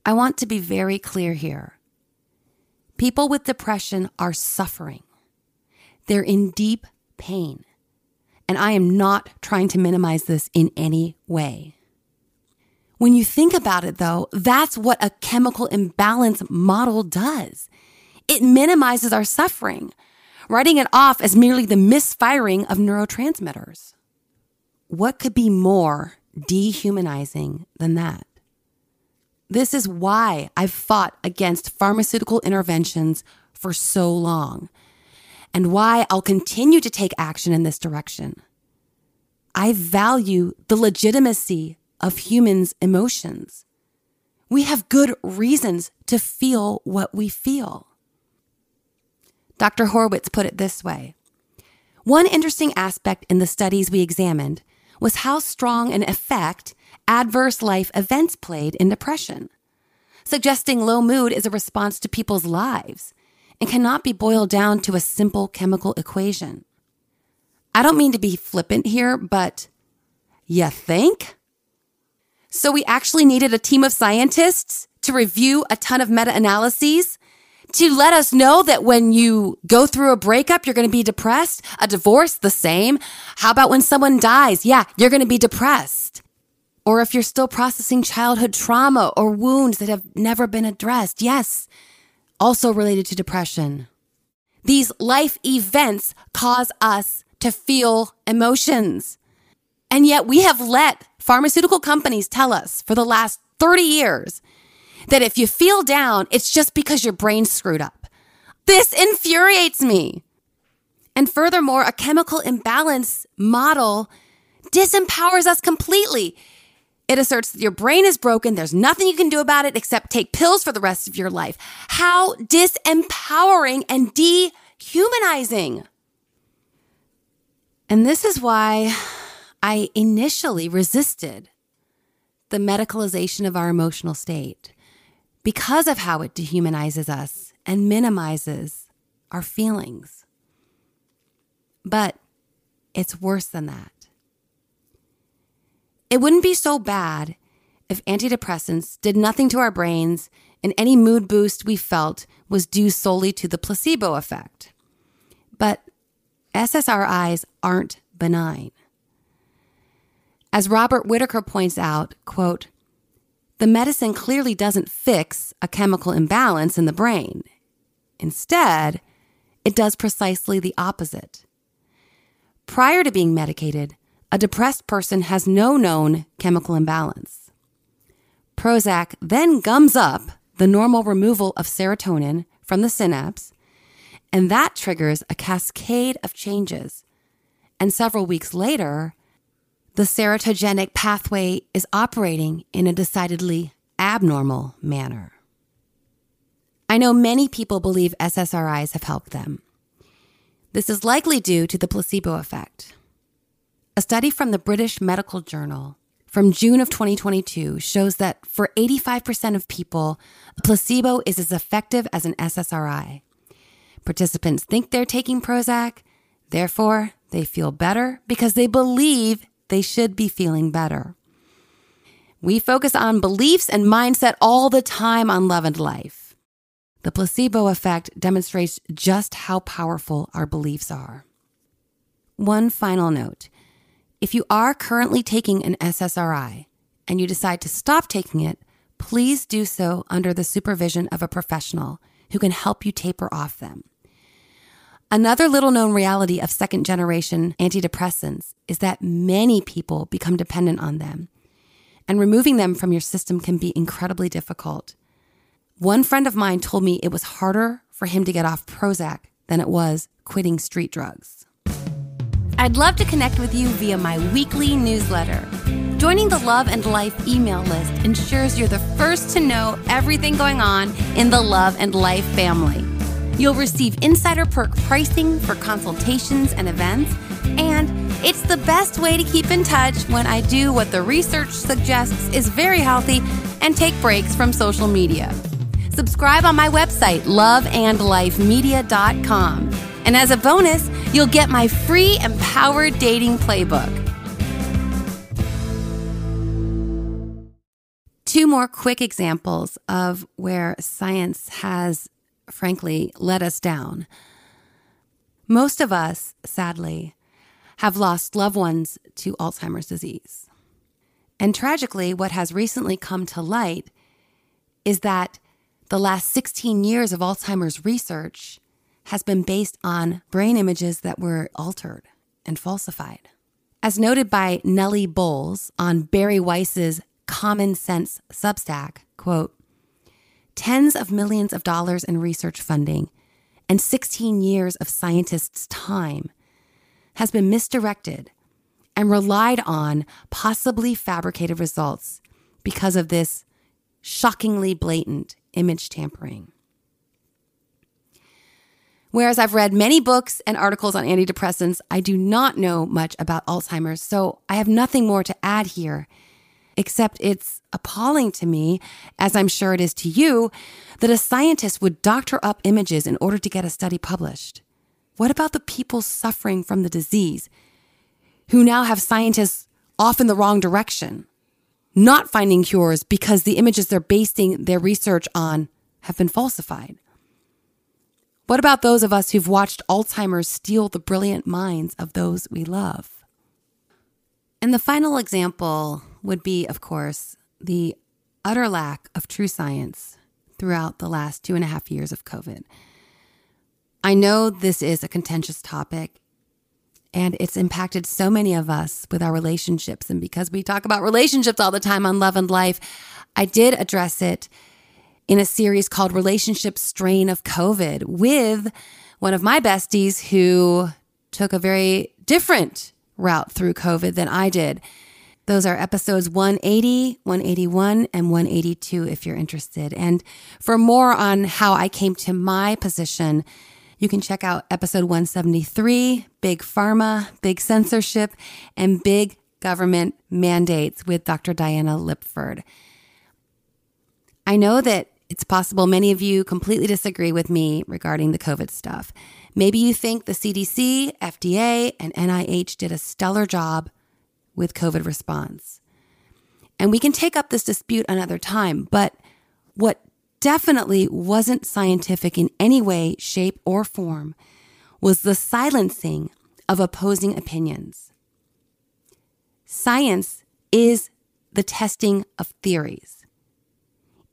I 0.04 0.14
want 0.14 0.36
to 0.38 0.48
be 0.48 0.58
very 0.58 0.98
clear 0.98 1.34
here. 1.34 1.78
People 2.98 3.30
with 3.30 3.44
depression 3.44 4.10
are 4.18 4.34
suffering. 4.34 5.04
They're 6.08 6.24
in 6.24 6.52
deep 6.52 6.88
pain. 7.18 7.66
And 8.50 8.58
I 8.58 8.72
am 8.72 8.98
not 8.98 9.30
trying 9.42 9.68
to 9.70 9.80
minimize 9.80 10.24
this 10.24 10.50
in 10.56 10.72
any 10.76 11.18
way. 11.28 11.76
When 13.04 13.16
you 13.16 13.26
think 13.26 13.54
about 13.54 13.84
it, 13.84 13.98
though, 13.98 14.30
that's 14.32 14.78
what 14.78 15.04
a 15.04 15.10
chemical 15.20 15.66
imbalance 15.66 16.42
model 16.50 17.04
does. 17.04 17.68
It 18.30 18.42
minimizes 18.42 19.12
our 19.12 19.26
suffering, 19.26 19.94
writing 20.48 20.78
it 20.78 20.88
off 20.94 21.20
as 21.20 21.36
merely 21.36 21.66
the 21.66 21.76
misfiring 21.76 22.66
of 22.68 22.78
neurotransmitters. 22.78 23.92
What 24.88 25.20
could 25.20 25.34
be 25.34 25.50
more 25.50 26.14
dehumanizing 26.48 27.66
than 27.78 27.96
that? 27.96 28.26
This 29.50 29.74
is 29.74 29.86
why 29.86 30.50
I've 30.56 30.72
fought 30.72 31.18
against 31.26 31.78
pharmaceutical 31.78 32.40
interventions 32.40 33.26
for 33.52 33.74
so 33.74 34.14
long 34.16 34.70
and 35.54 35.74
why 35.74 36.06
I'll 36.10 36.22
continue 36.22 36.80
to 36.80 36.90
take 36.90 37.12
action 37.18 37.52
in 37.52 37.64
this 37.64 37.80
direction. 37.80 38.42
I 39.54 39.74
value 39.74 40.54
the 40.70 40.78
legitimacy 40.78 41.76
of 42.04 42.18
humans' 42.18 42.76
emotions. 42.82 43.66
We 44.50 44.64
have 44.64 44.90
good 44.90 45.16
reasons 45.24 45.90
to 46.06 46.20
feel 46.20 46.82
what 46.84 47.16
we 47.16 47.30
feel. 47.30 47.88
Dr. 49.58 49.88
Horowitz 49.88 50.30
put 50.30 50.46
it 50.46 50.58
this 50.58 50.84
way 50.84 51.16
One 52.04 52.28
interesting 52.28 52.74
aspect 52.76 53.26
in 53.30 53.40
the 53.40 53.48
studies 53.48 53.90
we 53.90 54.02
examined 54.02 54.62
was 55.00 55.24
how 55.24 55.40
strong 55.40 55.94
an 55.94 56.04
effect 56.04 56.76
adverse 57.08 57.62
life 57.62 57.90
events 57.96 58.36
played 58.36 58.76
in 58.76 58.90
depression, 58.90 59.50
suggesting 60.26 60.82
low 60.82 61.02
mood 61.02 61.32
is 61.32 61.46
a 61.46 61.50
response 61.50 62.00
to 62.02 62.10
people's 62.10 62.46
lives 62.46 63.14
and 63.62 63.70
cannot 63.70 64.04
be 64.04 64.12
boiled 64.12 64.50
down 64.50 64.80
to 64.82 64.96
a 64.96 65.00
simple 65.00 65.48
chemical 65.48 65.94
equation. 65.96 66.66
I 67.74 67.82
don't 67.82 67.98
mean 67.98 68.12
to 68.12 68.20
be 68.20 68.36
flippant 68.36 68.88
here, 68.88 69.18
but 69.18 69.68
you 70.46 70.70
think? 70.70 71.38
So 72.56 72.72
we 72.72 72.86
actually 72.86 73.26
needed 73.26 73.52
a 73.52 73.58
team 73.58 73.84
of 73.84 73.92
scientists 73.92 74.88
to 75.02 75.12
review 75.12 75.66
a 75.72 75.76
ton 75.76 76.02
of 76.02 76.10
meta 76.12 76.34
analyses 76.36 77.18
to 77.72 77.92
let 77.98 78.14
us 78.14 78.32
know 78.32 78.62
that 78.62 78.84
when 78.84 79.12
you 79.12 79.58
go 79.66 79.88
through 79.88 80.12
a 80.12 80.18
breakup, 80.18 80.68
you're 80.68 80.76
going 80.76 80.88
to 80.88 80.92
be 80.92 81.02
depressed. 81.02 81.64
A 81.80 81.88
divorce, 81.88 82.36
the 82.36 82.52
same. 82.52 83.00
How 83.38 83.50
about 83.50 83.72
when 83.72 83.82
someone 83.82 84.20
dies? 84.20 84.68
Yeah, 84.68 84.84
you're 84.98 85.10
going 85.10 85.24
to 85.24 85.26
be 85.26 85.40
depressed 85.40 86.22
or 86.86 87.02
if 87.02 87.16
you're 87.16 87.24
still 87.24 87.48
processing 87.48 88.04
childhood 88.04 88.54
trauma 88.54 89.12
or 89.18 89.32
wounds 89.32 89.80
that 89.80 89.90
have 89.90 90.04
never 90.16 90.46
been 90.46 90.64
addressed. 90.64 91.24
Yes, 91.24 91.68
also 92.40 92.72
related 92.72 93.08
to 93.08 93.16
depression. 93.16 93.88
These 94.64 94.92
life 95.00 95.40
events 95.44 96.14
cause 96.36 96.72
us 96.80 97.24
to 97.40 97.52
feel 97.52 98.14
emotions. 98.28 99.18
And 99.94 100.08
yet 100.08 100.26
we 100.26 100.42
have 100.42 100.60
let 100.60 101.06
pharmaceutical 101.20 101.80
companies 101.80 102.28
tell 102.28 102.52
us 102.52 102.82
for 102.82 102.96
the 102.96 103.06
last 103.06 103.40
30 103.60 103.84
years 103.84 104.42
that 105.10 105.22
if 105.22 105.38
you 105.38 105.46
feel 105.46 105.84
down, 105.84 106.26
it's 106.32 106.50
just 106.50 106.74
because 106.74 107.04
your 107.04 107.14
brain's 107.14 107.52
screwed 107.52 107.80
up. 107.80 108.08
This 108.66 108.92
infuriates 108.92 109.84
me. 109.84 110.24
And 111.16 111.30
furthermore, 111.30 111.84
a 111.84 111.92
chemical 111.92 112.40
imbalance 112.40 113.28
model 113.38 114.10
disempowers 114.72 115.46
us 115.46 115.62
completely. 115.62 116.36
It 117.08 117.20
asserts 117.20 117.52
that 117.52 117.62
your 117.62 117.70
brain 117.70 118.04
is 118.04 118.18
broken. 118.18 118.56
There's 118.56 118.74
nothing 118.74 119.08
you 119.08 119.16
can 119.16 119.30
do 119.30 119.42
about 119.42 119.66
it 119.66 119.78
except 119.78 120.10
take 120.10 120.34
pills 120.34 120.64
for 120.64 120.72
the 120.72 120.80
rest 120.80 121.08
of 121.08 121.18
your 121.18 121.30
life. 121.30 121.56
How 121.90 122.34
disempowering 122.38 123.84
and 123.88 124.12
dehumanizing. 124.16 125.84
And 127.88 128.08
this 128.08 128.26
is 128.26 128.42
why 128.42 128.96
I 129.66 129.88
initially 129.96 130.68
resisted 130.68 131.50
the 132.50 132.58
medicalization 132.58 133.48
of 133.48 133.56
our 133.56 133.70
emotional 133.70 134.14
state 134.14 134.74
because 135.42 135.88
of 135.88 136.00
how 136.00 136.22
it 136.22 136.36
dehumanizes 136.36 137.08
us 137.08 137.54
and 137.66 137.88
minimizes 137.88 138.90
our 139.32 139.42
feelings. 139.42 140.26
But 141.86 142.18
it's 142.94 143.22
worse 143.22 143.46
than 143.46 143.66
that. 143.68 144.10
It 146.10 146.20
wouldn't 146.20 146.44
be 146.44 146.54
so 146.54 146.78
bad 146.78 147.38
if 147.88 148.04
antidepressants 148.04 149.00
did 149.00 149.16
nothing 149.16 149.48
to 149.48 149.60
our 149.60 149.72
brains 149.72 150.30
and 150.62 150.74
any 150.78 150.98
mood 150.98 151.26
boost 151.26 151.64
we 151.64 151.78
felt 151.78 152.26
was 152.50 152.66
due 152.66 152.90
solely 152.90 153.32
to 153.32 153.48
the 153.48 153.58
placebo 153.58 154.16
effect. 154.16 154.74
But 155.58 155.82
SSRIs 156.54 157.46
aren't 157.64 158.02
benign. 158.18 158.73
As 160.54 160.70
Robert 160.70 161.08
Whitaker 161.08 161.42
points 161.42 161.80
out, 161.80 162.14
quote, 162.26 162.68
the 163.58 163.66
medicine 163.66 164.14
clearly 164.14 164.54
doesn't 164.54 164.88
fix 164.88 165.52
a 165.64 165.68
chemical 165.68 166.12
imbalance 166.12 166.78
in 166.78 166.86
the 166.86 166.94
brain. 166.94 167.42
Instead, 168.20 169.02
it 169.66 169.76
does 169.76 169.96
precisely 169.96 170.60
the 170.60 170.76
opposite. 170.78 171.46
Prior 172.68 173.04
to 173.04 173.12
being 173.12 173.34
medicated, 173.34 173.96
a 174.32 174.38
depressed 174.38 174.86
person 174.86 175.24
has 175.24 175.48
no 175.48 175.76
known 175.76 176.28
chemical 176.38 176.76
imbalance. 176.76 177.50
Prozac 178.56 179.16
then 179.22 179.60
gums 179.60 179.96
up 179.96 180.22
the 180.58 180.68
normal 180.68 181.02
removal 181.02 181.54
of 181.58 181.66
serotonin 181.66 182.46
from 182.62 182.82
the 182.82 182.90
synapse, 182.90 183.54
and 184.32 184.52
that 184.52 184.76
triggers 184.76 185.24
a 185.32 185.36
cascade 185.36 186.18
of 186.22 186.36
changes. 186.36 187.06
And 187.80 187.92
several 187.92 188.28
weeks 188.28 188.54
later, 188.54 189.16
the 189.96 190.04
serotogenic 190.04 190.94
pathway 190.94 191.62
is 191.74 191.86
operating 191.94 192.64
in 192.74 192.88
a 192.88 192.94
decidedly 192.94 193.74
abnormal 194.00 194.76
manner. 194.82 195.34
I 196.90 196.98
know 196.98 197.14
many 197.14 197.48
people 197.48 197.80
believe 197.80 198.16
SSRIs 198.20 198.94
have 198.94 199.04
helped 199.04 199.32
them. 199.32 199.62
This 200.74 200.90
is 200.90 201.04
likely 201.04 201.40
due 201.40 201.68
to 201.68 201.78
the 201.78 201.88
placebo 201.88 202.36
effect. 202.36 202.96
A 203.96 204.02
study 204.02 204.32
from 204.32 204.50
the 204.50 204.58
British 204.58 205.00
Medical 205.00 205.42
Journal 205.42 205.98
from 206.26 206.52
June 206.52 206.82
of 206.82 206.90
2022 206.90 207.80
shows 207.80 208.16
that 208.16 208.44
for 208.44 208.72
85% 208.76 209.56
of 209.56 209.68
people, 209.68 210.20
a 210.58 210.62
placebo 210.64 211.22
is 211.28 211.38
as 211.38 211.52
effective 211.52 212.08
as 212.12 212.26
an 212.26 212.34
SSRI. 212.36 213.22
Participants 214.04 214.64
think 214.64 214.90
they're 214.90 215.06
taking 215.06 215.40
Prozac, 215.40 216.00
therefore, 216.50 217.12
they 217.30 217.46
feel 217.46 217.72
better 217.72 218.22
because 218.28 218.56
they 218.56 218.66
believe 218.66 219.46
they 219.74 219.82
should 219.82 220.16
be 220.16 220.28
feeling 220.28 220.70
better. 220.70 221.16
We 222.42 222.60
focus 222.60 222.94
on 222.94 223.22
beliefs 223.22 223.70
and 223.70 223.86
mindset 223.86 224.36
all 224.40 224.70
the 224.70 224.84
time 224.84 225.32
on 225.32 225.48
Love 225.48 225.66
and 225.66 225.80
Life. 225.80 226.36
The 227.02 227.12
placebo 227.12 227.68
effect 227.68 228.12
demonstrates 228.20 228.80
just 228.94 229.34
how 229.34 229.62
powerful 229.62 230.30
our 230.34 230.46
beliefs 230.46 230.92
are. 230.92 231.26
One 232.36 232.70
final 232.70 233.10
note 233.10 233.50
if 234.22 234.36
you 234.36 234.46
are 234.50 234.74
currently 234.74 235.24
taking 235.24 235.66
an 235.66 235.76
SSRI 235.82 236.68
and 237.08 237.20
you 237.20 237.28
decide 237.28 237.60
to 237.62 237.70
stop 237.70 238.08
taking 238.08 238.42
it, 238.42 238.60
please 238.98 239.46
do 239.46 239.66
so 239.66 240.06
under 240.10 240.34
the 240.34 240.44
supervision 240.44 241.08
of 241.10 241.22
a 241.22 241.28
professional 241.28 242.00
who 242.32 242.40
can 242.40 242.52
help 242.52 242.86
you 242.86 242.92
taper 242.92 243.28
off 243.34 243.58
them. 243.58 243.84
Another 245.14 245.48
little 245.48 245.70
known 245.70 245.94
reality 245.94 246.40
of 246.40 246.50
second 246.50 246.88
generation 246.88 247.54
antidepressants 247.60 248.56
is 248.68 248.80
that 248.80 249.00
many 249.00 249.62
people 249.62 250.08
become 250.08 250.36
dependent 250.36 250.80
on 250.80 250.98
them, 250.98 251.28
and 252.08 252.20
removing 252.20 252.58
them 252.58 252.74
from 252.74 252.92
your 252.92 253.00
system 253.00 253.40
can 253.40 253.60
be 253.60 253.72
incredibly 253.76 254.28
difficult. 254.28 254.96
One 255.78 256.04
friend 256.04 256.26
of 256.26 256.36
mine 256.36 256.62
told 256.62 256.84
me 256.84 257.00
it 257.04 257.12
was 257.12 257.38
harder 257.38 257.84
for 257.92 258.08
him 258.08 258.26
to 258.26 258.34
get 258.34 258.44
off 258.44 258.66
Prozac 258.66 259.26
than 259.46 259.62
it 259.62 259.68
was 259.68 260.08
quitting 260.24 260.58
street 260.58 260.92
drugs. 260.92 261.46
I'd 262.58 262.76
love 262.76 262.96
to 262.96 263.06
connect 263.06 263.38
with 263.38 263.54
you 263.54 263.68
via 263.68 264.00
my 264.00 264.18
weekly 264.34 264.76
newsletter. 264.76 265.48
Joining 265.98 266.28
the 266.28 266.40
Love 266.40 266.68
and 266.68 266.84
Life 266.88 267.28
email 267.28 267.62
list 267.62 267.94
ensures 268.04 268.58
you're 268.58 268.68
the 268.68 268.80
first 268.98 269.30
to 269.36 269.40
know 269.40 269.78
everything 269.90 270.38
going 270.38 270.60
on 270.60 270.92
in 271.16 271.30
the 271.30 271.40
Love 271.40 271.76
and 271.78 271.94
Life 271.94 272.26
family. 272.34 272.93
You'll 273.38 273.56
receive 273.56 273.98
insider 274.02 274.46
perk 274.46 274.76
pricing 274.82 275.40
for 275.40 275.56
consultations 275.56 276.54
and 276.54 276.70
events, 276.70 277.14
and 277.58 277.90
it's 278.24 278.42
the 278.42 278.58
best 278.58 279.00
way 279.00 279.18
to 279.18 279.24
keep 279.24 279.50
in 279.52 279.64
touch 279.64 279.96
when 280.10 280.28
I 280.28 280.42
do 280.42 280.72
what 280.72 280.92
the 280.92 281.02
research 281.02 281.50
suggests 281.50 282.30
is 282.30 282.48
very 282.48 282.80
healthy 282.80 283.22
and 283.62 283.76
take 283.76 284.00
breaks 284.02 284.36
from 284.36 284.54
social 284.54 284.88
media. 284.88 285.34
Subscribe 285.92 286.46
on 286.46 286.56
my 286.56 286.70
website, 286.70 287.22
loveandlifemedia.com. 287.22 289.70
And 290.06 290.18
as 290.18 290.32
a 290.32 290.38
bonus, 290.38 290.90
you'll 291.14 291.28
get 291.28 291.50
my 291.50 291.68
free 291.68 292.18
Empowered 292.22 292.98
Dating 293.00 293.38
Playbook. 293.38 294.00
Two 298.26 298.48
more 298.48 298.68
quick 298.68 299.00
examples 299.00 299.78
of 299.88 300.26
where 300.38 300.76
science 300.80 301.50
has, 301.50 302.10
frankly, 302.50 303.12
let 303.18 303.42
us 303.42 303.60
down. 303.60 304.08
Most 305.48 305.82
of 305.82 305.92
us, 305.92 306.36
sadly, 306.46 307.16
have 307.78 307.98
lost 307.98 308.36
loved 308.36 308.56
ones 308.56 308.98
to 309.16 309.36
Alzheimer's 309.38 309.88
disease. 309.88 310.50
And 311.40 311.54
tragically, 311.54 312.14
what 312.14 312.32
has 312.32 312.54
recently 312.54 312.96
come 312.96 313.26
to 313.28 313.42
light 313.42 313.92
is 314.86 315.02
that 315.02 315.40
the 315.90 316.00
last 316.00 316.30
16 316.30 316.84
years 316.84 317.12
of 317.12 317.20
Alzheimer's 317.20 317.84
research 317.84 318.60
has 319.06 319.24
been 319.24 319.44
based 319.44 319.78
on 319.84 320.22
brain 320.32 320.56
images 320.58 321.02
that 321.02 321.20
were 321.20 321.50
altered 321.56 322.08
and 322.46 322.58
falsified. 322.58 323.30
As 323.82 324.00
noted 324.00 324.30
by 324.30 324.62
Nellie 324.64 325.06
Bowles 325.06 325.72
on 325.78 326.04
Bari 326.04 326.40
Weiss's 326.40 327.02
Common 327.28 327.76
Sense 327.76 328.22
Substack, 328.32 329.00
quote, 329.18 329.54
tens 330.56 330.96
of 330.96 331.12
millions 331.12 331.54
of 331.54 331.64
dollars 331.64 332.04
in 332.04 332.20
research 332.20 332.62
funding 332.62 333.10
and 333.70 333.82
16 333.82 334.42
years 334.42 334.76
of 334.78 334.90
scientists' 334.90 335.68
time 335.68 336.30
has 337.16 337.32
been 337.32 337.50
misdirected 337.50 338.32
and 338.96 339.10
relied 339.10 339.62
on 339.66 340.06
possibly 340.30 340.94
fabricated 340.94 341.60
results 341.60 342.22
because 342.64 342.96
of 342.96 343.10
this 343.10 343.46
shockingly 344.02 344.74
blatant 344.74 345.36
image 345.54 345.90
tampering. 345.90 346.52
Whereas 349.12 349.38
I've 349.38 349.54
read 349.54 349.74
many 349.74 350.00
books 350.00 350.42
and 350.48 350.58
articles 350.58 350.96
on 350.96 351.06
antidepressants, 351.06 351.80
I 351.92 352.00
do 352.00 352.18
not 352.18 352.58
know 352.58 352.86
much 352.86 353.16
about 353.20 353.46
Alzheimer's, 353.46 354.02
so 354.02 354.40
I 354.50 354.56
have 354.56 354.68
nothing 354.68 355.06
more 355.06 355.24
to 355.24 355.36
add 355.44 355.68
here, 355.68 356.08
except 356.78 357.18
it's 357.20 357.62
appalling 357.72 358.32
to 358.34 358.46
me, 358.46 358.80
as 359.20 359.36
I'm 359.36 359.48
sure 359.48 359.74
it 359.74 359.82
is 359.82 359.94
to 359.96 360.10
you, 360.10 360.52
that 361.00 361.10
a 361.10 361.18
scientist 361.18 361.82
would 361.82 362.02
doctor 362.02 362.40
up 362.44 362.62
images 362.64 363.08
in 363.08 363.18
order 363.20 363.38
to 363.38 363.50
get 363.50 363.66
a 363.66 363.70
study 363.70 363.98
published. 363.98 364.62
What 365.18 365.32
about 365.32 365.52
the 365.52 365.60
people 365.60 366.02
suffering 366.02 366.64
from 366.64 366.84
the 366.84 366.90
disease 366.90 367.50
who 368.50 368.64
now 368.64 368.84
have 368.84 369.02
scientists 369.02 369.68
off 370.00 370.20
in 370.20 370.28
the 370.28 370.36
wrong 370.36 370.60
direction, 370.60 371.26
not 371.96 372.30
finding 372.30 372.64
cures 372.64 373.04
because 373.04 373.44
the 373.44 373.58
images 373.58 373.88
they're 373.88 374.00
basing 374.00 374.66
their 374.66 374.80
research 374.80 375.28
on 375.36 375.70
have 376.02 376.18
been 376.18 376.30
falsified? 376.30 376.98
What 378.48 378.60
about 378.60 378.82
those 378.82 379.04
of 379.04 379.14
us 379.14 379.32
who've 379.32 379.48
watched 379.48 379.82
Alzheimer's 379.90 380.50
steal 380.50 380.90
the 380.90 381.00
brilliant 381.00 381.48
minds 381.48 381.96
of 381.98 382.14
those 382.14 382.48
we 382.52 382.66
love? 382.66 383.24
And 384.62 384.74
the 384.74 384.80
final 384.80 385.18
example 385.18 386.04
would 386.24 386.42
be, 386.42 386.66
of 386.66 386.82
course, 386.82 387.36
the 387.62 387.96
utter 388.44 388.68
lack 388.68 389.10
of 389.14 389.28
true 389.28 389.48
science 389.48 390.18
throughout 390.58 391.00
the 391.00 391.10
last 391.10 391.44
two 391.44 391.56
and 391.56 391.64
a 391.64 391.68
half 391.68 391.92
years 391.92 392.12
of 392.12 392.26
COVID. 392.26 392.64
I 394.04 394.14
know 394.14 394.50
this 394.50 394.82
is 394.82 395.04
a 395.04 395.08
contentious 395.08 395.62
topic 395.62 396.20
and 397.14 397.38
it's 397.40 397.56
impacted 397.56 398.06
so 398.06 398.30
many 398.30 398.54
of 398.54 398.70
us 398.70 399.06
with 399.12 399.22
our 399.22 399.32
relationships. 399.32 400.10
And 400.10 400.20
because 400.20 400.52
we 400.52 400.64
talk 400.64 400.86
about 400.86 401.04
relationships 401.04 401.60
all 401.60 401.72
the 401.72 401.80
time 401.80 402.06
on 402.06 402.20
Love 402.20 402.36
and 402.36 402.50
Life, 402.50 402.80
I 403.36 403.46
did 403.46 403.76
address 403.76 404.22
it 404.22 404.50
in 405.28 405.40
a 405.40 405.46
series 405.46 405.88
called 405.88 406.12
Relationship 406.12 406.78
Strain 406.78 407.30
of 407.30 407.44
COVID 407.44 408.06
with 408.06 408.72
one 409.20 409.34
of 409.34 409.44
my 409.44 409.60
besties 409.60 410.30
who 410.30 410.90
took 411.32 411.54
a 411.54 411.60
very 411.60 412.14
different 412.26 412.94
route 413.16 413.52
through 413.52 413.74
COVID 413.74 414.16
than 414.16 414.28
I 414.28 414.50
did. 414.50 414.82
Those 415.46 415.66
are 415.66 415.76
episodes 415.76 416.30
180, 416.30 417.20
181, 417.24 418.08
and 418.14 418.32
182 418.32 419.08
if 419.08 419.26
you're 419.26 419.36
interested. 419.36 419.94
And 419.94 420.24
for 420.62 420.78
more 420.78 421.12
on 421.12 421.44
how 421.44 421.74
I 421.74 421.90
came 421.90 422.16
to 422.16 422.34
my 422.34 422.76
position, 422.76 423.44
you 424.00 424.08
can 424.08 424.22
check 424.22 424.44
out 424.44 424.66
episode 424.72 425.04
173 425.04 426.28
Big 426.42 426.62
Pharma, 426.62 427.30
Big 427.42 427.60
Censorship, 427.60 428.32
and 428.78 429.04
Big 429.04 429.38
Government 429.60 430.16
Mandates 430.30 431.06
with 431.06 431.26
Dr. 431.26 431.54
Diana 431.54 431.98
Lipford. 431.98 432.64
I 434.48 434.58
know 434.58 434.82
that 434.82 435.10
it's 435.30 435.44
possible 435.44 435.88
many 435.88 436.12
of 436.12 436.22
you 436.22 436.44
completely 436.44 436.88
disagree 436.88 437.32
with 437.32 437.50
me 437.50 437.84
regarding 437.88 438.32
the 438.32 438.40
COVID 438.40 438.70
stuff. 438.70 439.12
Maybe 439.56 439.78
you 439.78 439.94
think 439.94 440.26
the 440.26 440.34
CDC, 440.34 441.18
FDA, 441.20 441.94
and 442.00 442.14
NIH 442.14 442.78
did 442.78 442.92
a 442.92 442.98
stellar 442.98 443.46
job 443.46 443.90
with 444.56 444.74
COVID 444.74 445.06
response. 445.06 445.82
And 446.80 446.92
we 446.92 447.00
can 447.00 447.12
take 447.12 447.36
up 447.36 447.50
this 447.50 447.64
dispute 447.64 448.06
another 448.10 448.38
time, 448.38 448.88
but 448.92 449.16
what 449.76 450.02
definitely 450.40 451.08
wasn't 451.08 451.66
scientific 451.66 452.38
in 452.38 452.50
any 452.60 452.82
way, 452.82 453.16
shape, 453.18 453.60
or 453.66 453.84
form 453.84 454.36
was 455.00 455.22
the 455.22 455.36
silencing 455.36 456.30
of 456.68 456.80
opposing 456.80 457.38
opinions. 457.38 458.12
Science 459.66 460.44
is 460.72 461.10
the 461.52 461.64
testing 461.64 462.26
of 462.38 462.54
theories. 462.62 463.26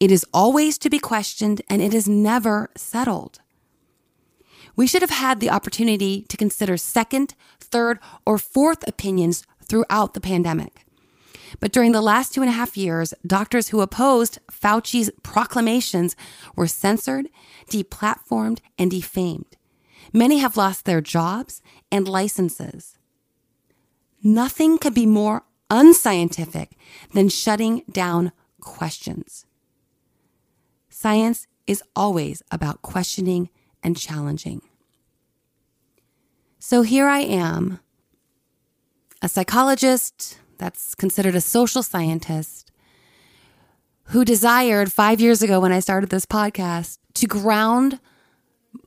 It 0.01 0.11
is 0.11 0.27
always 0.33 0.79
to 0.79 0.91
be 0.91 0.99
questioned 0.99 1.61
and 1.69 1.83
it 1.83 1.93
is 1.93 2.09
never 2.09 2.71
settled. 2.77 3.41
We 4.77 4.87
should 4.87 5.03
have 5.03 5.11
had 5.11 5.41
the 5.41 5.51
opportunity 5.51 6.23
to 6.23 6.37
consider 6.37 6.77
second, 6.77 7.35
third, 7.59 7.99
or 8.25 8.39
fourth 8.39 8.87
opinions 8.89 9.45
throughout 9.71 10.15
the 10.15 10.21
pandemic. 10.21 10.85
But 11.61 11.73
during 11.73 11.93
the 11.93 12.03
last 12.03 12.35
two 12.35 12.43
and 12.43 12.51
a 12.51 12.55
half 12.55 12.77
years, 12.77 13.15
doctors 13.27 13.69
who 13.69 13.81
opposed 13.81 14.39
Fauci's 14.51 15.11
proclamations 15.23 16.17
were 16.57 16.67
censored, 16.67 17.29
deplatformed, 17.71 18.59
and 18.79 18.91
defamed. 18.91 19.57
Many 20.13 20.39
have 20.39 20.57
lost 20.57 20.85
their 20.85 21.01
jobs 21.01 21.63
and 21.91 22.09
licenses. 22.09 22.99
Nothing 24.23 24.77
could 24.77 24.95
be 24.95 25.07
more 25.07 25.45
unscientific 25.71 26.77
than 27.15 27.29
shutting 27.29 27.83
down 27.91 28.33
questions. 28.61 29.47
Science 30.89 31.47
is 31.67 31.83
always 31.95 32.43
about 32.51 32.83
questioning 32.83 33.49
and 33.83 33.97
challenging. 33.97 34.63
So 36.59 36.83
here 36.83 37.07
I 37.07 37.21
am, 37.21 37.79
a 39.23 39.29
psychologist 39.29 40.39
that's 40.59 40.95
considered 40.95 41.35
a 41.35 41.41
social 41.41 41.83
scientist 41.83 42.71
who 44.05 44.25
desired 44.25 44.93
five 44.93 45.21
years 45.21 45.43
ago 45.43 45.61
when 45.61 45.73
I 45.73 45.81
started 45.81 46.11
this 46.11 46.27
podcast 46.27 46.99
to 47.15 47.27
ground 47.27 48.01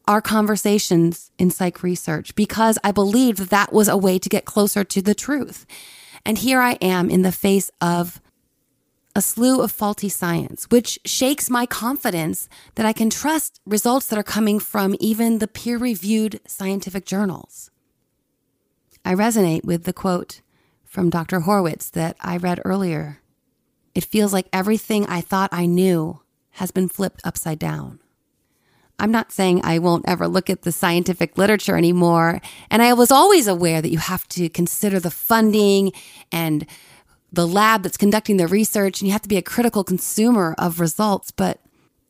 our 0.08 0.22
conversations 0.22 1.32
in 1.38 1.50
psych 1.50 1.84
research 1.84 2.36
because 2.36 2.78
I 2.84 2.91
believed 2.91 3.39
that 3.39 3.50
that 3.50 3.74
was 3.74 3.88
a 3.88 3.98
way 3.98 4.19
to 4.19 4.30
get 4.30 4.46
closer 4.46 4.84
to 4.84 5.02
the 5.02 5.15
truth. 5.15 5.65
And 6.26 6.38
here 6.38 6.62
I 6.62 6.74
am 6.74 7.10
in 7.10 7.22
the 7.22 7.32
face 7.32 7.69
of 7.80 8.22
a 9.15 9.22
slew 9.22 9.62
of 9.62 9.72
faulty 9.72 10.10
science, 10.10 10.65
which 10.69 11.00
shakes 11.06 11.50
my 11.50 11.65
confidence 11.65 12.50
that 12.76 12.86
I 12.86 12.93
can 12.93 13.10
trust 13.10 13.62
results 13.65 14.08
that 14.08 14.17
are 14.17 14.24
coming 14.24 14.60
from 14.60 14.96
even 15.00 15.38
the 15.38 15.48
peer 15.48 15.78
reviewed 15.78 16.39
scientific 16.48 17.06
journals. 17.06 17.69
I 19.06 19.13
resonate 19.13 19.66
with 19.66 19.84
the 19.84 19.94
quote 19.94 20.42
from 20.86 21.10
Dr. 21.10 21.42
Horowitz 21.42 21.89
that 21.92 22.16
I 22.22 22.38
read 22.38 22.62
earlier. 22.63 23.20
It 23.96 24.06
feels 24.06 24.34
like 24.34 24.48
everything 24.54 25.06
I 25.08 25.22
thought 25.22 25.50
I 25.52 25.66
knew 25.66 26.22
has 26.52 26.72
been 26.72 26.89
flipped 26.89 27.22
upside 27.24 27.60
down. 27.60 28.00
I'm 29.00 29.12
not 29.12 29.32
saying 29.32 29.62
I 29.63 29.80
won't 29.80 30.08
ever 30.08 30.28
look 30.28 30.50
at 30.50 30.62
the 30.62 30.72
scientific 30.72 31.38
literature 31.38 31.78
anymore. 31.78 32.39
And 32.70 32.82
I 32.82 32.94
was 32.94 33.12
always 33.12 33.48
aware 33.48 33.82
that 33.82 33.92
you 33.92 33.98
have 33.98 34.28
to 34.30 34.50
consider 34.50 35.00
the 35.00 35.12
funding 35.12 35.92
and 36.32 36.66
the 37.32 37.48
lab 37.48 37.84
that's 37.84 37.98
conducting 37.98 38.38
the 38.38 38.48
research, 38.48 39.02
and 39.02 39.08
you 39.08 39.12
have 39.12 39.24
to 39.24 39.30
be 39.30 39.38
a 39.38 39.42
critical 39.42 39.84
consumer 39.84 40.54
of 40.60 40.80
results. 40.80 41.32
But 41.32 41.60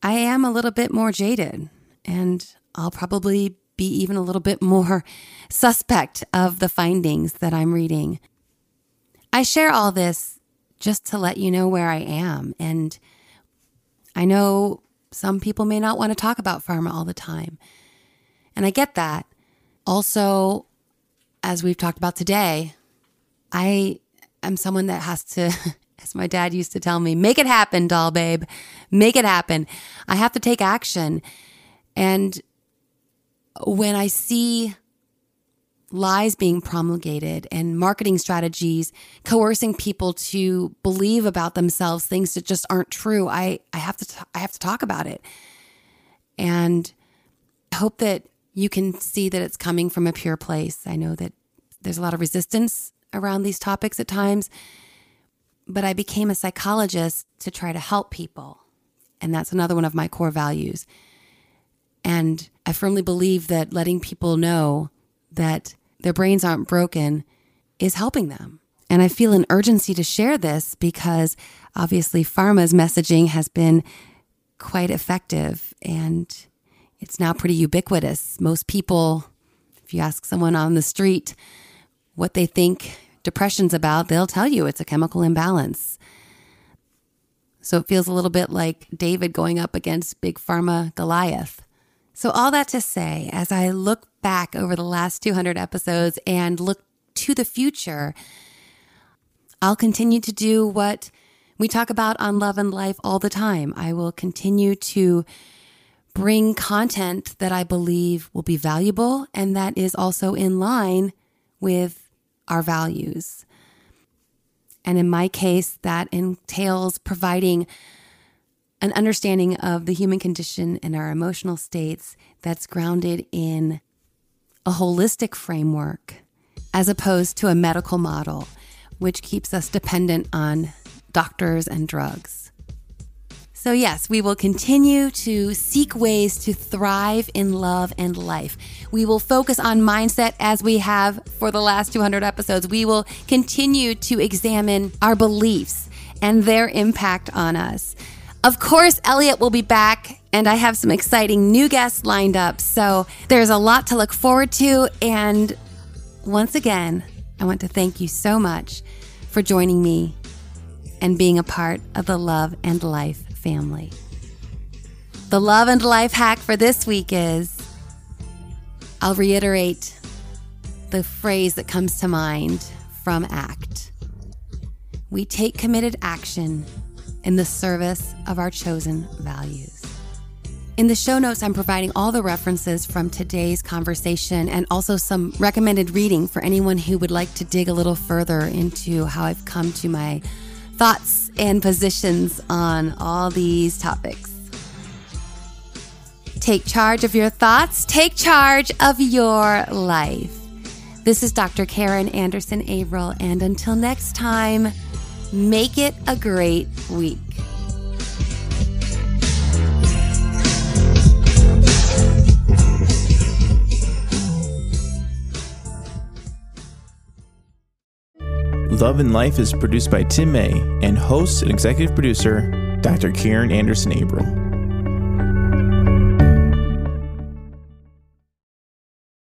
I 0.04 0.14
am 0.14 0.44
a 0.44 0.52
little 0.52 0.72
bit 0.72 0.94
more 0.94 1.14
jaded, 1.14 1.70
and 2.04 2.46
I'll 2.76 2.92
probably 2.92 3.56
be 3.76 3.86
even 3.86 4.16
a 4.16 4.22
little 4.22 4.42
bit 4.42 4.62
more 4.62 5.04
suspect 5.50 6.24
of 6.34 6.60
the 6.60 6.70
findings 6.70 7.34
that 7.34 7.54
I'm 7.54 7.74
reading. 7.74 8.20
I 9.32 9.44
share 9.44 9.72
all 9.72 9.92
this 9.92 10.40
just 10.80 11.06
to 11.08 11.18
let 11.18 11.38
you 11.38 11.50
know 11.50 11.68
where 11.68 11.90
I 11.90 11.98
am. 11.98 12.54
And 12.60 12.98
I 14.16 14.26
know 14.26 14.84
some 15.12 15.40
people 15.40 15.66
may 15.66 15.80
not 15.80 15.98
want 15.98 16.12
to 16.12 16.16
talk 16.16 16.40
about 16.40 16.64
pharma 16.64 16.92
all 16.92 17.06
the 17.06 17.14
time. 17.14 17.58
And 18.56 18.66
I 18.66 18.70
get 18.70 18.96
that. 18.96 19.26
Also, 19.88 20.66
as 21.42 21.64
we've 21.64 21.78
talked 21.78 21.98
about 21.98 22.16
today, 22.16 22.76
I 23.52 24.00
am 24.42 24.58
someone 24.58 24.88
that 24.88 25.04
has 25.04 25.24
to, 25.24 25.52
as 26.02 26.14
my 26.14 26.28
dad 26.28 26.54
used 26.54 26.72
to 26.74 26.80
tell 26.80 27.00
me, 27.00 27.16
make 27.16 27.38
it 27.38 27.48
happen, 27.48 27.88
doll 27.88 28.12
babe. 28.12 28.44
Make 28.92 29.16
it 29.16 29.26
happen. 29.26 29.68
I 30.08 30.16
have 30.16 30.32
to 30.34 30.40
take 30.40 30.62
action. 30.62 31.22
And 31.96 32.40
when 33.62 33.96
I 33.96 34.08
see 34.08 34.76
lies 35.94 36.34
being 36.34 36.60
promulgated 36.60 37.48
and 37.52 37.78
marketing 37.78 38.18
strategies 38.18 38.92
coercing 39.24 39.76
people 39.76 40.12
to 40.12 40.76
believe 40.82 41.24
about 41.24 41.54
themselves 41.54 42.08
things 42.08 42.34
that 42.34 42.44
just 42.44 42.66
aren't 42.68 42.90
true 42.90 43.28
i 43.28 43.60
i 43.74 43.78
have 43.78 43.96
to 43.96 44.04
t- 44.04 44.20
I 44.34 44.40
have 44.40 44.52
to 44.52 44.60
talk 44.60 44.82
about 44.82 45.06
it. 45.06 45.22
And 46.38 46.92
i 47.72 47.76
hope 47.76 48.00
that 48.00 48.24
you 48.56 48.70
can 48.70 49.00
see 49.00 49.30
that 49.30 49.42
it's 49.42 49.58
coming 49.58 49.90
from 49.90 50.06
a 50.06 50.14
pure 50.14 50.38
place. 50.38 50.86
I 50.86 50.96
know 50.96 51.16
that 51.16 51.34
there's 51.82 51.98
a 51.98 52.02
lot 52.02 52.14
of 52.14 52.20
resistance 52.20 52.92
around 53.14 53.44
these 53.44 53.60
topics 53.60 54.00
at 54.00 54.08
times 54.08 54.50
but 55.68 55.84
i 55.84 55.94
became 55.94 56.32
a 56.32 56.36
psychologist 56.36 57.28
to 57.40 57.52
try 57.52 57.72
to 57.72 57.80
help 57.80 58.10
people. 58.10 58.62
And 59.22 59.34
that's 59.34 59.52
another 59.52 59.76
one 59.76 59.86
of 59.86 59.94
my 59.94 60.08
core 60.08 60.32
values 60.32 60.88
and 62.04 62.50
i 62.66 62.74
firmly 62.74 63.02
believe 63.02 63.48
that 63.48 63.74
letting 63.74 64.00
people 64.00 64.38
know 64.38 64.90
that 65.32 65.76
their 66.00 66.14
brains 66.14 66.44
aren't 66.44 66.68
broken 66.68 67.24
is 67.80 67.96
helping 67.96 68.28
them. 68.30 68.60
And 68.90 69.02
I 69.02 69.08
feel 69.08 69.34
an 69.34 69.46
urgency 69.50 69.94
to 69.96 70.04
share 70.04 70.38
this 70.38 70.76
because 70.76 71.36
obviously 71.76 72.24
pharma's 72.24 72.74
messaging 72.74 73.28
has 73.30 73.48
been 73.48 73.84
quite 74.60 74.92
effective 74.92 75.74
and 75.82 76.46
it's 77.00 77.20
now 77.20 77.34
pretty 77.34 77.56
ubiquitous. 77.56 78.40
Most 78.40 78.68
people, 78.68 79.26
if 79.84 79.94
you 79.94 80.02
ask 80.02 80.26
someone 80.26 80.56
on 80.56 80.76
the 80.76 80.82
street 80.82 81.34
what 82.16 82.36
they 82.36 82.46
think 82.46 82.98
depression's 83.24 83.74
about, 83.74 84.10
they'll 84.10 84.28
tell 84.28 84.48
you 84.48 84.68
it's 84.68 84.82
a 84.82 84.86
chemical 84.86 85.24
imbalance. 85.24 85.98
So 87.62 87.78
it 87.78 87.88
feels 87.88 88.08
a 88.08 88.14
little 88.14 88.30
bit 88.30 88.50
like 88.50 88.88
David 88.96 89.34
going 89.34 89.58
up 89.58 89.74
against 89.74 90.22
Big 90.22 90.38
Pharma 90.38 90.94
Goliath. 90.96 91.63
So, 92.24 92.30
all 92.30 92.52
that 92.52 92.70
to 92.70 92.80
say, 92.80 93.30
as 93.34 93.52
I 93.52 93.72
look 93.72 94.08
back 94.22 94.56
over 94.56 94.78
the 94.78 94.84
last 94.86 95.22
200 95.24 95.58
episodes 95.58 96.18
and 96.26 96.58
look 96.58 96.82
to 97.16 97.36
the 97.36 97.44
future, 97.44 98.16
I'll 99.62 99.76
continue 99.76 100.22
to 100.22 100.32
do 100.32 100.66
what 100.66 101.12
we 101.58 101.68
talk 101.68 101.90
about 101.90 102.16
on 102.22 102.40
Love 102.40 102.58
and 102.58 102.72
Life 102.72 102.96
all 103.04 103.20
the 103.20 103.30
time. 103.30 103.74
I 103.76 103.92
will 103.92 104.14
continue 104.14 104.74
to 104.74 105.26
bring 106.14 106.54
content 106.54 107.38
that 107.40 107.52
I 107.52 107.66
believe 107.66 108.30
will 108.32 108.42
be 108.42 108.56
valuable 108.56 109.28
and 109.34 109.54
that 109.58 109.78
is 109.78 109.94
also 109.94 110.34
in 110.34 110.62
line 110.62 111.12
with 111.60 112.10
our 112.48 112.62
values. 112.62 113.46
And 114.86 114.98
in 114.98 115.10
my 115.10 115.28
case, 115.28 115.78
that 115.82 116.08
entails 116.14 117.00
providing 117.00 117.68
an 118.84 118.92
understanding 118.94 119.56
of 119.56 119.86
the 119.86 119.94
human 119.94 120.20
condition 120.20 120.78
and 120.84 120.94
our 120.94 121.10
emotional 121.10 121.56
states 121.56 122.18
that's 122.42 122.68
grounded 122.68 123.26
in 123.32 123.80
a 124.66 124.72
holistic 124.72 125.34
framework 125.34 126.16
as 126.74 126.90
opposed 126.90 127.38
to 127.38 127.48
a 127.48 127.56
medical 127.56 127.98
model, 127.98 128.46
which 129.00 129.22
keeps 129.22 129.54
us 129.54 129.70
dependent 129.70 130.28
on 130.34 130.74
doctors 131.14 131.66
and 131.66 131.88
drugs. 131.88 132.52
So, 133.54 133.72
yes, 133.72 134.10
we 134.10 134.20
will 134.20 134.36
continue 134.36 135.10
to 135.12 135.54
seek 135.54 135.96
ways 135.96 136.38
to 136.40 136.52
thrive 136.52 137.30
in 137.34 137.54
love 137.54 137.94
and 137.98 138.18
life. 138.18 138.58
We 138.92 139.06
will 139.06 139.20
focus 139.20 139.60
on 139.60 139.80
mindset 139.80 140.34
as 140.42 140.62
we 140.62 140.80
have 140.80 141.22
for 141.40 141.52
the 141.52 141.62
last 141.62 141.94
200 141.94 142.22
episodes. 142.22 142.68
We 142.68 142.84
will 142.84 143.06
continue 143.30 143.96
to 143.96 144.20
examine 144.20 144.92
our 145.02 145.16
beliefs 145.16 145.88
and 146.22 146.44
their 146.44 146.68
impact 146.68 147.30
on 147.34 147.56
us. 147.56 147.96
Of 148.44 148.60
course, 148.60 149.00
Elliot 149.06 149.40
will 149.40 149.50
be 149.50 149.62
back, 149.62 150.20
and 150.34 150.50
I 150.50 150.56
have 150.56 150.76
some 150.76 150.92
exciting 150.92 151.50
new 151.50 151.70
guests 151.70 152.04
lined 152.04 152.36
up. 152.36 152.60
So 152.60 153.08
there's 153.30 153.50
a 153.50 153.58
lot 153.58 153.88
to 153.88 153.96
look 153.96 154.12
forward 154.12 154.52
to. 154.54 154.90
And 155.02 155.56
once 156.26 156.54
again, 156.54 157.06
I 157.40 157.46
want 157.46 157.62
to 157.62 157.70
thank 157.70 158.02
you 158.02 158.10
so 158.10 158.40
much 158.40 158.82
for 159.30 159.42
joining 159.42 159.82
me 159.82 160.14
and 161.02 161.18
being 161.18 161.40
a 161.40 161.44
part 161.44 161.80
of 161.96 162.06
the 162.06 162.18
Love 162.18 162.54
and 162.66 162.84
Life 162.84 163.26
family. 163.38 163.92
The 165.30 165.40
Love 165.40 165.70
and 165.70 165.82
Life 165.82 166.12
hack 166.12 166.38
for 166.38 166.58
this 166.58 166.86
week 166.86 167.14
is 167.14 167.58
I'll 169.02 169.16
reiterate 169.16 169.98
the 170.90 171.02
phrase 171.02 171.56
that 171.56 171.70
comes 171.70 172.02
to 172.02 172.10
mind 172.10 172.62
from 173.06 173.24
ACT. 173.26 173.92
We 175.10 175.24
take 175.24 175.58
committed 175.58 175.96
action 176.02 176.66
in 177.24 177.36
the 177.36 177.46
service 177.46 178.14
of 178.28 178.40
our 178.40 178.50
chosen 178.50 179.08
values. 179.20 179.82
In 180.76 180.88
the 180.88 180.96
show 180.96 181.20
notes, 181.20 181.44
I'm 181.44 181.54
providing 181.54 181.92
all 181.96 182.12
the 182.12 182.24
references 182.24 182.84
from 182.84 183.10
today's 183.10 183.62
conversation 183.62 184.50
and 184.50 184.66
also 184.72 184.98
some 184.98 185.32
recommended 185.38 185.92
reading 185.92 186.28
for 186.28 186.44
anyone 186.44 186.80
who 186.80 186.98
would 186.98 187.12
like 187.12 187.32
to 187.36 187.46
dig 187.46 187.70
a 187.70 187.74
little 187.74 187.96
further 187.96 188.40
into 188.40 189.06
how 189.06 189.26
I've 189.26 189.46
come 189.46 189.72
to 189.74 189.88
my 189.88 190.22
thoughts 190.78 191.30
and 191.38 191.62
positions 191.62 192.42
on 192.50 192.94
all 192.98 193.30
these 193.30 193.78
topics. 193.78 194.32
Take 196.40 196.66
charge 196.66 197.04
of 197.04 197.14
your 197.14 197.30
thoughts, 197.30 197.86
take 197.86 198.16
charge 198.16 198.72
of 198.82 199.00
your 199.00 199.66
life. 199.72 200.36
This 201.04 201.22
is 201.22 201.32
Dr. 201.32 201.66
Karen 201.66 202.10
Anderson 202.10 202.64
Abril, 202.64 203.16
and 203.20 203.44
until 203.44 203.76
next 203.76 204.16
time, 204.16 204.70
Make 205.34 205.80
it 205.80 205.96
a 206.08 206.16
great 206.16 206.68
week. 206.92 207.18
Love 218.70 219.00
and 219.00 219.12
Life 219.12 219.40
is 219.40 219.54
produced 219.54 219.90
by 219.90 220.04
Tim 220.04 220.32
May 220.32 220.52
and 220.84 220.96
hosts 220.96 221.42
and 221.42 221.50
executive 221.50 221.96
producer 221.96 222.78
Dr. 222.82 223.10
Karen 223.12 223.52
Anderson 223.52 223.92
Abril. 223.92 224.43